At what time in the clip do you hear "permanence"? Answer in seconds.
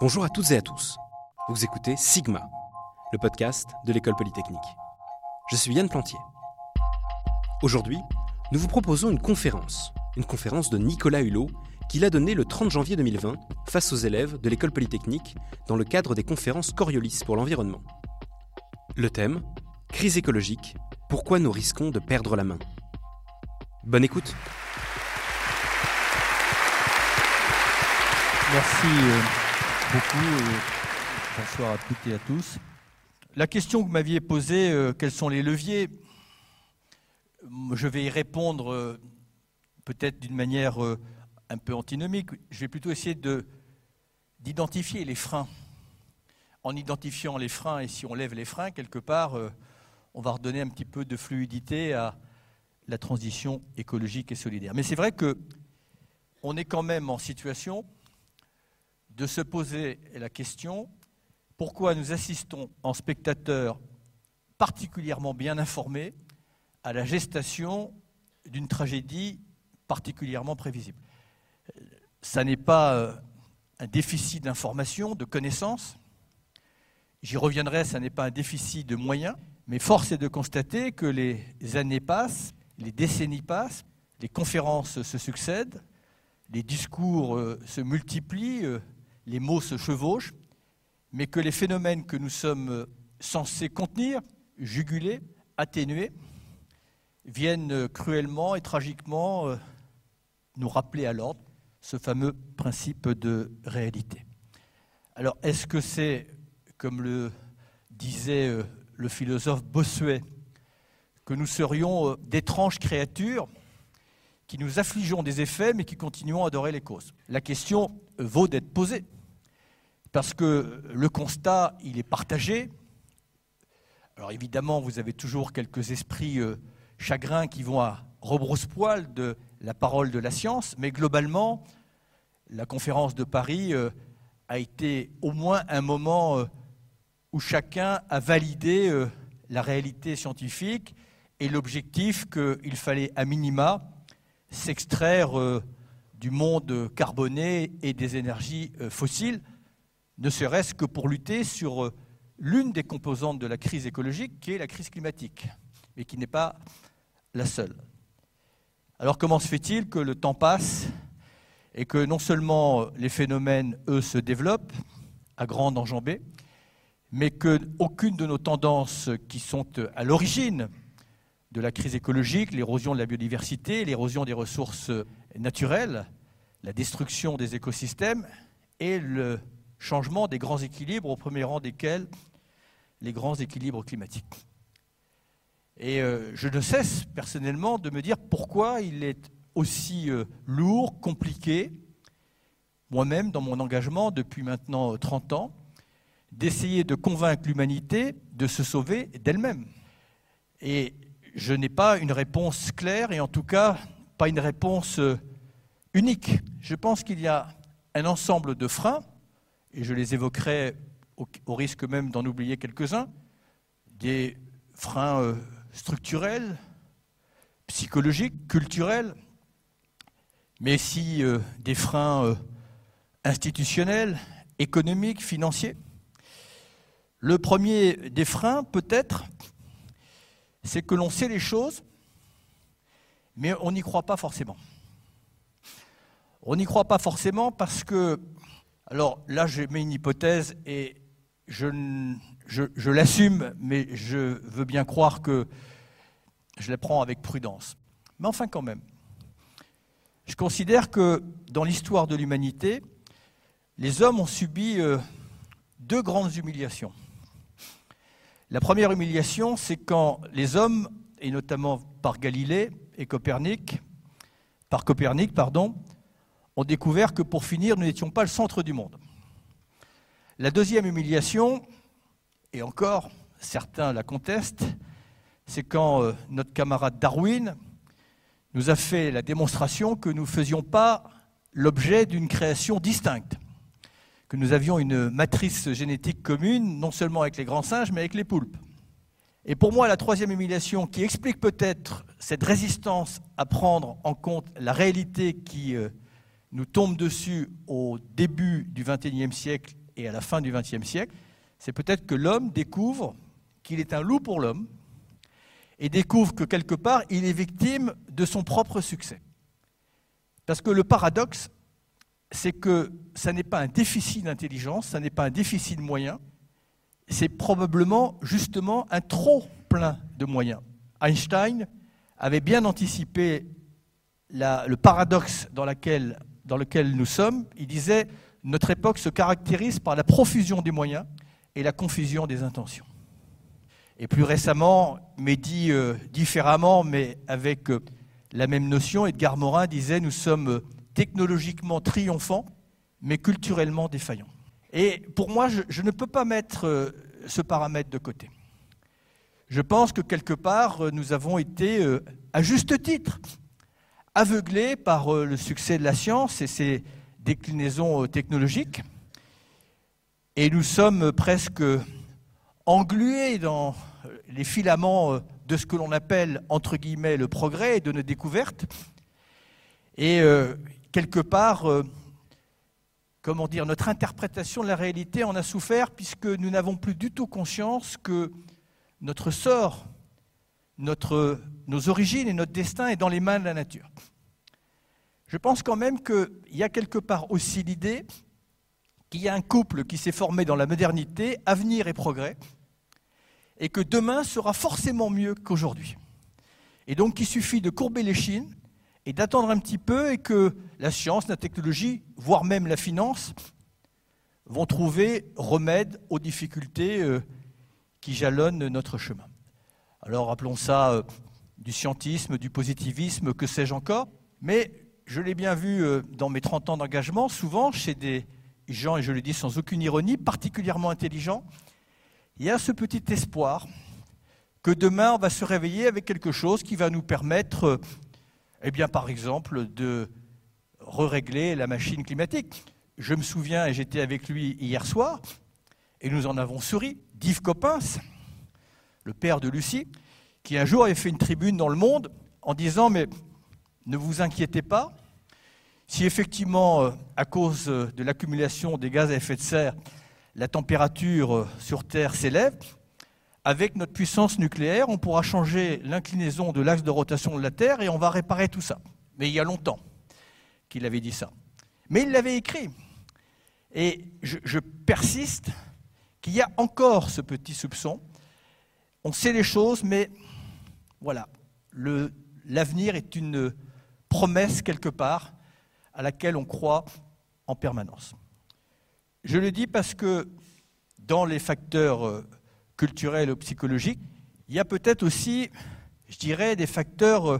477.56-478.14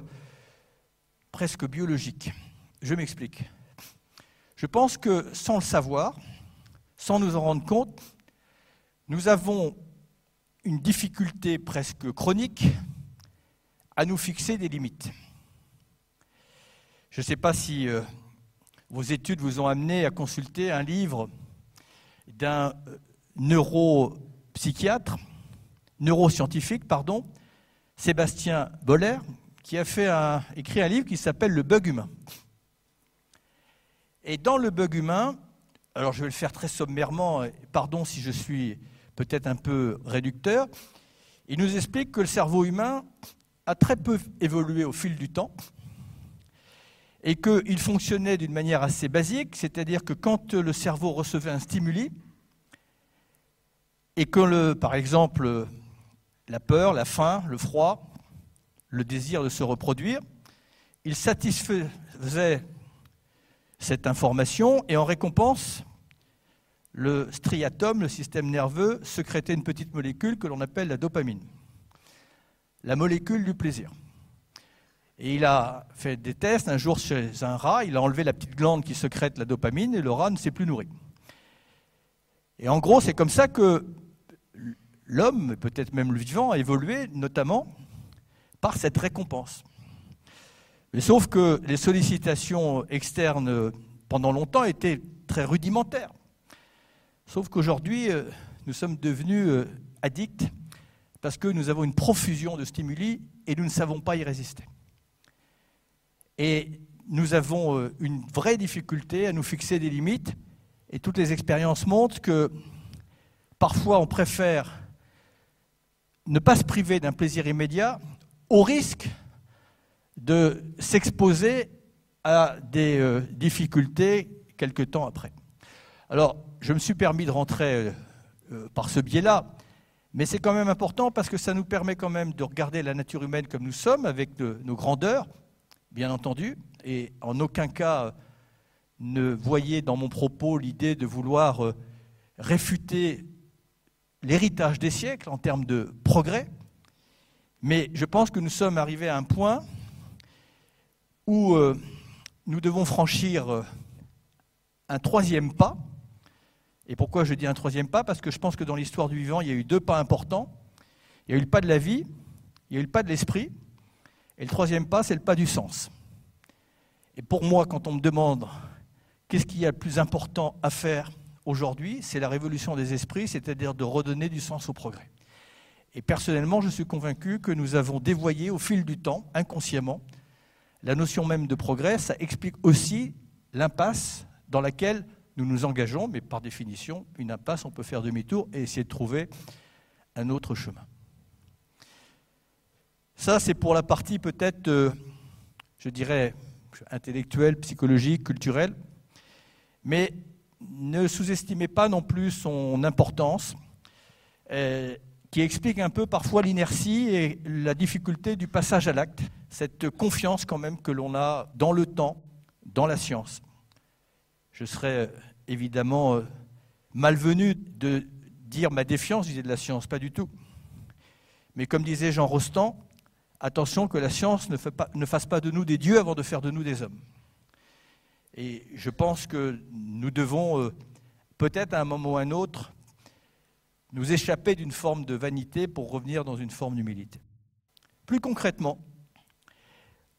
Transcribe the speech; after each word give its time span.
presque 1.33 1.69
biologiques. 1.69 2.33
Je 2.81 2.95
m'explique. 2.95 3.45
Je 4.57 4.65
pense 4.65 4.97
que 4.97 5.27
sans 5.35 5.57
le 5.57 5.63
savoir, 5.63 6.17
sans 6.97 7.19
nous 7.19 7.37
en 7.37 7.43
rendre 7.43 7.67
compte, 7.67 8.01
nous 9.09 9.29
avons 9.29 9.77
une 10.69 10.81
difficulté 10.81 11.59
presque 11.59 12.13
chronique 12.13 12.67
à 13.97 14.05
nous 14.05 14.19
fixer 14.19 14.59
des 14.59 14.69
limites. 14.69 15.11
Je 17.09 17.23
ne 17.23 17.25
sais 17.25 17.37
pas 17.37 17.55
si 17.55 17.89
euh, 17.89 18.03
vos 18.91 19.01
études 19.01 19.41
vous 19.41 19.61
ont 19.61 19.67
amené 19.67 20.05
à 20.05 20.11
consulter 20.11 20.71
un 20.71 20.83
livre 20.83 21.31
d'un 22.27 22.75
euh, 22.87 22.99
neuropsychiatre, 23.37 25.17
neuroscientifique, 26.01 26.87
pardon, 26.87 27.25
Sébastien 27.97 28.71
Boller, 28.83 29.17
qui 29.63 29.79
a 29.79 30.45
écrit 30.55 30.83
un 30.83 30.89
livre 30.89 31.07
qui 31.07 31.17
s'appelle 31.17 31.53
Le 31.53 31.63
bug 31.63 31.87
humain. 31.87 32.11
Et 34.23 34.37
dans 34.37 34.59
le 34.59 34.69
bug 34.69 34.93
humain, 34.93 35.39
alors 35.95 36.13
je 36.13 36.21
vais 36.21 36.27
le 36.27 36.33
faire 36.33 36.53
très 36.53 36.69
sommairement, 36.69 37.47
pardon 37.73 38.05
si 38.05 38.21
je 38.21 38.31
suis 38.31 38.79
peut-être 39.19 39.49
un 39.49 39.57
peu 39.57 39.99
réducteur, 40.07 40.69
il 41.49 41.59
nous 41.59 41.77
explique 41.77 42.13
que 42.13 42.21
le 42.21 42.27
cerveau 42.29 42.65
humain 42.65 43.05
a 43.67 43.75
très 43.75 43.97
peu 43.97 44.17
évolué 44.41 44.85
au 44.85 44.93
fil 44.93 45.17
du 45.17 45.29
temps 45.29 45.51
et 47.25 47.35
qu'il 47.35 47.79
fonctionnait 47.81 48.37
d'une 48.37 48.53
manière 48.53 48.85
assez 48.85 49.09
basique, 49.09 49.57
c'est-à-dire 49.57 50.05
que 50.05 50.13
quand 50.13 50.55
le 50.55 50.73
cerveau 50.73 51.11
recevait 51.11 51.51
un 51.51 51.59
stimuli, 51.59 52.13
et 54.15 54.25
que, 54.25 54.73
par 54.75 54.95
exemple, 54.95 55.67
la 56.47 56.61
peur, 56.61 56.93
la 56.93 57.05
faim, 57.05 57.43
le 57.49 57.59
froid, 57.59 58.13
le 58.89 59.03
désir 59.03 59.43
de 59.43 59.49
se 59.49 59.65
reproduire, 59.65 60.21
il 61.05 61.17
satisfaisait 61.17 62.65
cette 63.81 64.07
information 64.07 64.85
et 64.89 64.97
en 64.97 65.05
récompense, 65.05 65.83
le 66.99 67.29
striatum, 67.31 68.01
le 68.01 68.09
système 68.09 68.51
nerveux, 68.51 68.99
sécrétait 69.05 69.55
une 69.55 69.63
petite 69.63 69.95
molécule 69.95 70.37
que 70.37 70.49
l'on 70.49 70.61
appelle 70.61 70.89
la 70.89 70.97
dopamine, 70.97 71.39
la 72.83 72.97
molécule 72.97 73.45
du 73.45 73.55
plaisir. 73.55 73.93
Et 75.21 75.37
il 75.37 75.45
a 75.45 75.87
fait 75.95 76.17
des 76.17 76.35
tests 76.35 76.69
un 76.69 76.77
jour 76.77 76.99
chez 76.99 77.31
un 77.43 77.57
rat, 77.57 77.85
il 77.85 77.97
a 77.97 78.03
enlevé 78.03 78.25
la 78.25 78.33
petite 78.33 78.57
glande 78.57 78.85
qui 78.85 78.97
sécrète 78.97 79.39
la 79.39 79.45
dopamine 79.45 79.95
et 79.95 80.03
le 80.03 80.11
rat 80.11 80.31
ne 80.31 80.37
s'est 80.37 80.51
plus 80.51 80.67
nourri. 80.67 80.89
Et 82.59 82.69
en 82.69 82.81
gros, 82.81 83.01
c'est 83.01 83.15
comme 83.15 83.31
ça 83.31 83.47
que 83.47 83.87
l'homme, 85.07 85.55
peut-être 85.57 85.93
même 85.93 86.13
le 86.13 86.19
vivant, 86.19 86.51
a 86.51 86.59
évolué 86.59 87.07
notamment 87.13 87.77
par 88.61 88.77
cette 88.77 88.99
récompense. 88.99 89.63
Mais 90.93 91.01
sauf 91.01 91.29
que 91.29 91.61
les 91.65 91.77
sollicitations 91.77 92.85
externes 92.87 93.71
pendant 94.09 94.33
longtemps 94.33 94.65
étaient 94.65 95.01
très 95.29 95.45
rudimentaires. 95.45 96.11
Sauf 97.29 97.51
qu'aujourd'hui, 97.51 98.11
euh, 98.11 98.23
nous 98.67 98.73
sommes 98.73 98.97
devenus 98.97 99.49
euh, 99.49 99.69
addicts 100.01 100.51
parce 101.21 101.37
que 101.37 101.47
nous 101.47 101.69
avons 101.69 101.85
une 101.85 101.95
profusion 101.95 102.57
de 102.57 102.65
stimuli 102.65 103.21
et 103.47 103.55
nous 103.55 103.65
ne 103.65 103.69
savons 103.69 104.01
pas 104.01 104.17
y 104.17 104.25
résister. 104.25 104.65
Et 106.39 106.81
nous 107.07 107.35
avons 107.35 107.79
euh, 107.79 107.95
une 108.01 108.23
vraie 108.33 108.57
difficulté 108.57 109.27
à 109.27 109.35
nous 109.35 109.43
fixer 109.43 109.79
des 109.79 109.91
limites 109.91 110.33
Et 110.89 111.01
toutes 111.01 111.19
les 111.19 111.35
expériences 111.35 111.87
montrent 111.87 112.23
que 112.23 112.51
parfois 113.59 114.01
on 114.01 114.07
préfère 114.07 114.81
ne 116.27 116.39
pas 116.39 116.57
se 116.57 116.65
priver 116.65 116.99
d'un 116.99 117.13
plaisir 117.13 117.47
immédiat 117.47 118.01
au 118.49 118.63
risque 118.63 119.07
de 120.17 120.65
s'exposer 120.79 121.69
à 122.25 122.57
des 122.73 123.21
difficultés 123.33 124.31
quelque 124.57 124.83
temps 124.83 125.07
après. 125.07 125.33
Alors, 126.09 126.48
je 126.61 126.73
me 126.73 126.79
suis 126.79 126.95
permis 126.95 127.27
de 127.27 127.31
rentrer 127.31 127.75
euh, 127.75 127.93
euh, 128.53 128.69
par 128.75 128.91
ce 128.91 129.01
biais-là, 129.01 129.55
mais 130.15 130.27
c'est 130.27 130.39
quand 130.39 130.55
même 130.55 130.69
important 130.69 131.11
parce 131.11 131.29
que 131.29 131.37
ça 131.37 131.55
nous 131.55 131.65
permet 131.65 131.97
quand 131.97 132.11
même 132.11 132.33
de 132.33 132.43
regarder 132.43 132.83
la 132.83 132.95
nature 132.95 133.23
humaine 133.23 133.47
comme 133.47 133.63
nous 133.63 133.73
sommes, 133.73 134.07
avec 134.07 134.39
nos 134.41 134.75
grandeurs, 134.75 135.27
bien 135.91 136.11
entendu, 136.11 136.59
et 136.85 137.13
en 137.21 137.39
aucun 137.41 137.69
cas 137.69 138.15
ne 139.01 139.33
voyez 139.35 139.83
dans 139.83 139.97
mon 139.97 140.09
propos 140.09 140.59
l'idée 140.59 140.95
de 140.95 141.07
vouloir 141.07 141.75
réfuter 142.39 143.27
l'héritage 144.23 144.79
des 144.79 144.91
siècles 144.91 145.29
en 145.29 145.39
termes 145.39 145.65
de 145.65 145.95
progrès, 146.05 146.49
mais 147.63 147.91
je 147.93 148.05
pense 148.05 148.31
que 148.31 148.41
nous 148.41 148.51
sommes 148.51 148.79
arrivés 148.79 149.09
à 149.09 149.17
un 149.17 149.25
point 149.25 149.65
où 151.27 151.55
euh, 151.55 151.75
nous 152.47 152.61
devons 152.61 152.85
franchir 152.85 153.53
euh, 153.53 153.63
un 154.89 154.99
troisième 154.99 155.53
pas. 155.53 155.77
Et 156.89 156.97
pourquoi 156.97 157.25
je 157.25 157.35
dis 157.35 157.47
un 157.47 157.55
troisième 157.55 157.87
pas? 157.87 158.03
Parce 158.03 158.21
que 158.21 158.31
je 158.31 158.39
pense 158.39 158.57
que 158.57 158.65
dans 158.65 158.75
l'histoire 158.75 159.09
du 159.09 159.19
vivant, 159.19 159.43
il 159.43 159.49
y 159.49 159.51
a 159.51 159.55
eu 159.55 159.65
deux 159.65 159.81
pas 159.81 159.99
importants. 159.99 160.51
Il 161.29 161.33
y 161.33 161.35
a 161.35 161.37
eu 161.39 161.43
le 161.43 161.47
pas 161.47 161.61
de 161.61 161.69
la 161.69 161.77
vie, 161.77 162.07
il 162.71 162.75
y 162.75 162.77
a 162.79 162.81
eu 162.81 162.85
le 162.85 162.91
pas 162.91 163.03
de 163.03 163.09
l'esprit, 163.09 163.53
et 164.39 164.43
le 164.43 164.49
troisième 164.49 164.87
pas, 164.87 165.03
c'est 165.03 165.15
le 165.15 165.21
pas 165.21 165.35
du 165.35 165.47
sens. 165.47 165.91
Et 167.19 167.23
pour 167.23 167.45
moi, 167.45 167.67
quand 167.67 167.87
on 167.87 167.93
me 167.93 168.01
demande 168.01 168.49
qu'est-ce 169.29 169.45
qu'il 169.45 169.61
y 169.61 169.67
a 169.67 169.73
de 169.73 169.77
plus 169.77 169.99
important 169.99 170.57
à 170.63 170.71
faire 170.71 171.11
aujourd'hui, 171.45 171.99
c'est 172.01 172.21
la 172.21 172.31
révolution 172.31 172.77
des 172.77 172.95
esprits, 172.95 173.29
c'est-à-dire 173.29 173.75
de 173.75 173.85
redonner 173.85 174.31
du 174.31 174.41
sens 174.41 174.71
au 174.71 174.73
progrès. 174.73 175.11
Et 175.95 176.01
personnellement, 176.01 176.63
je 176.63 176.69
suis 176.71 176.87
convaincu 176.87 177.41
que 177.41 177.53
nous 177.53 177.75
avons 177.75 178.01
dévoyé 178.01 178.49
au 178.51 178.59
fil 178.59 178.85
du 178.85 178.99
temps, 178.99 179.31
inconsciemment, 179.35 180.01
la 180.83 180.95
notion 180.95 181.27
même 181.27 181.47
de 181.47 181.55
progrès. 181.55 181.99
Ça 181.99 182.15
explique 182.21 182.55
aussi 182.63 183.15
l'impasse 183.53 184.27
dans 184.49 184.61
laquelle 184.61 185.05
nous 185.39 185.47
nous 185.47 185.65
engageons, 185.65 186.09
mais 186.09 186.21
par 186.21 186.41
définition, 186.41 187.07
une 187.17 187.31
impasse, 187.31 187.65
on 187.65 187.71
peut 187.71 187.85
faire 187.85 188.03
demi-tour 188.03 188.49
et 188.53 188.63
essayer 188.63 188.83
de 188.83 188.89
trouver 188.89 189.31
un 190.17 190.31
autre 190.31 190.57
chemin. 190.57 190.85
Ça, 193.15 193.39
c'est 193.39 193.55
pour 193.55 193.73
la 193.73 193.85
partie 193.85 194.19
peut-être, 194.19 194.67
euh, 194.67 194.91
je 195.79 195.91
dirais, 195.91 196.35
intellectuelle, 196.91 197.57
psychologique, 197.61 198.25
culturelle. 198.25 198.75
Mais 199.85 200.13
ne 200.61 201.07
sous-estimez 201.07 201.69
pas 201.69 201.89
non 201.89 202.03
plus 202.03 202.33
son 202.33 202.83
importance, 202.83 203.55
euh, 204.51 204.97
qui 205.31 205.41
explique 205.41 205.79
un 205.79 205.91
peu 205.91 206.07
parfois 206.07 206.43
l'inertie 206.43 207.11
et 207.11 207.41
la 207.45 207.75
difficulté 207.75 208.35
du 208.35 208.49
passage 208.49 208.89
à 208.89 208.93
l'acte, 208.93 209.21
cette 209.51 209.89
confiance 209.91 210.45
quand 210.45 210.59
même 210.59 210.81
que 210.81 210.91
l'on 210.91 211.15
a 211.15 211.49
dans 211.55 211.71
le 211.71 211.87
temps, 211.87 212.17
dans 212.67 212.87
la 212.87 212.97
science. 212.97 213.41
Je 214.59 214.65
serais 214.65 215.07
euh, 215.07 215.07
évidemment 215.47 216.17
euh, 216.17 216.23
malvenu 216.93 217.55
de 217.55 218.09
dire 218.41 218.73
ma 218.73 218.83
défiance 218.83 219.27
vis-à-vis 219.27 219.45
de 219.45 219.49
la 219.49 219.57
science, 219.57 219.87
pas 219.87 220.01
du 220.01 220.11
tout. 220.11 220.29
Mais 221.55 221.67
comme 221.67 221.85
disait 221.85 222.11
Jean 222.11 222.27
Rostand, 222.27 222.77
attention 223.39 223.87
que 223.87 223.99
la 223.99 224.11
science 224.11 224.49
ne, 224.51 224.57
fasse 225.07 225.27
pas 225.27 225.41
de 225.41 225.53
nous 225.53 225.65
des 225.65 225.79
dieux 225.79 226.01
avant 226.01 226.17
de 226.17 226.25
faire 226.25 226.41
de 226.41 226.51
nous 226.51 226.65
des 226.65 226.83
hommes. 226.83 226.99
Et 228.35 228.67
je 228.75 228.91
pense 228.91 229.29
que 229.29 229.63
nous 229.71 230.11
devons 230.11 230.61
euh, 230.61 230.75
peut-être 231.37 231.73
à 231.73 231.81
un 231.81 231.85
moment 231.85 232.15
ou 232.15 232.17
à 232.17 232.23
un 232.23 232.33
autre 232.33 232.73
nous 233.93 234.11
échapper 234.11 234.57
d'une 234.57 234.73
forme 234.73 235.05
de 235.05 235.15
vanité 235.15 235.69
pour 235.69 235.89
revenir 235.89 236.25
dans 236.25 236.37
une 236.37 236.51
forme 236.51 236.75
d'humilité. 236.75 237.21
Plus 238.07 238.19
concrètement, 238.19 238.85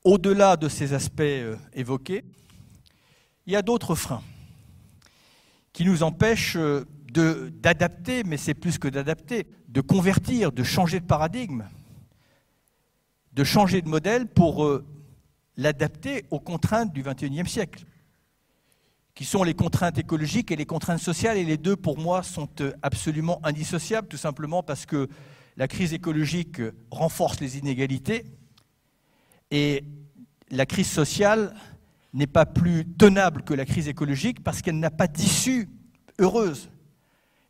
au-delà 0.05 0.55
de 0.55 0.69
ces 0.69 0.93
aspects 0.93 1.23
évoqués, 1.73 2.23
il 3.49 3.53
y 3.53 3.55
a 3.55 3.61
d'autres 3.61 3.95
freins 3.95 4.21
qui 5.73 5.83
nous 5.83 6.03
empêchent 6.03 6.55
euh, 6.55 6.85
d'adapter, 7.11 8.23
mais 8.23 8.37
c'est 8.37 8.53
plus 8.53 8.77
que 8.77 8.87
d'adapter, 8.87 9.47
de 9.67 9.81
convertir, 9.81 10.51
de 10.51 10.63
changer 10.63 10.99
de 10.99 11.05
paradigme, 11.05 11.65
de 13.33 13.43
changer 13.43 13.81
de 13.81 13.89
modèle 13.89 14.27
pour 14.27 14.81
l'adapter 15.57 16.25
aux 16.29 16.39
contraintes 16.39 16.93
du 16.93 17.01
XXIe 17.01 17.49
siècle 17.49 17.85
qui 19.19 19.25
sont 19.25 19.43
les 19.43 19.53
contraintes 19.53 19.97
écologiques 19.97 20.51
et 20.51 20.55
les 20.55 20.65
contraintes 20.65 21.01
sociales. 21.01 21.37
Et 21.37 21.43
les 21.43 21.57
deux, 21.57 21.75
pour 21.75 21.97
moi, 21.97 22.23
sont 22.23 22.47
euh, 22.61 22.71
absolument 22.81 23.41
indissociables, 23.43 24.07
tout 24.07 24.15
simplement 24.15 24.63
parce 24.63 24.85
que 24.85 25.09
la 25.57 25.67
crise 25.67 25.91
écologique 25.91 26.61
renforce 26.89 27.41
les 27.41 27.57
inégalités 27.57 28.23
et 29.51 29.83
la 30.51 30.65
crise 30.65 30.89
sociale 30.89 31.53
n'est 32.13 32.27
pas 32.27 32.45
plus 32.45 32.85
tenable 32.85 33.43
que 33.43 33.53
la 33.53 33.65
crise 33.65 33.87
écologique 33.87 34.43
parce 34.43 34.61
qu'elle 34.61 34.79
n'a 34.79 34.91
pas 34.91 35.07
d'issue 35.07 35.69
heureuse. 36.19 36.69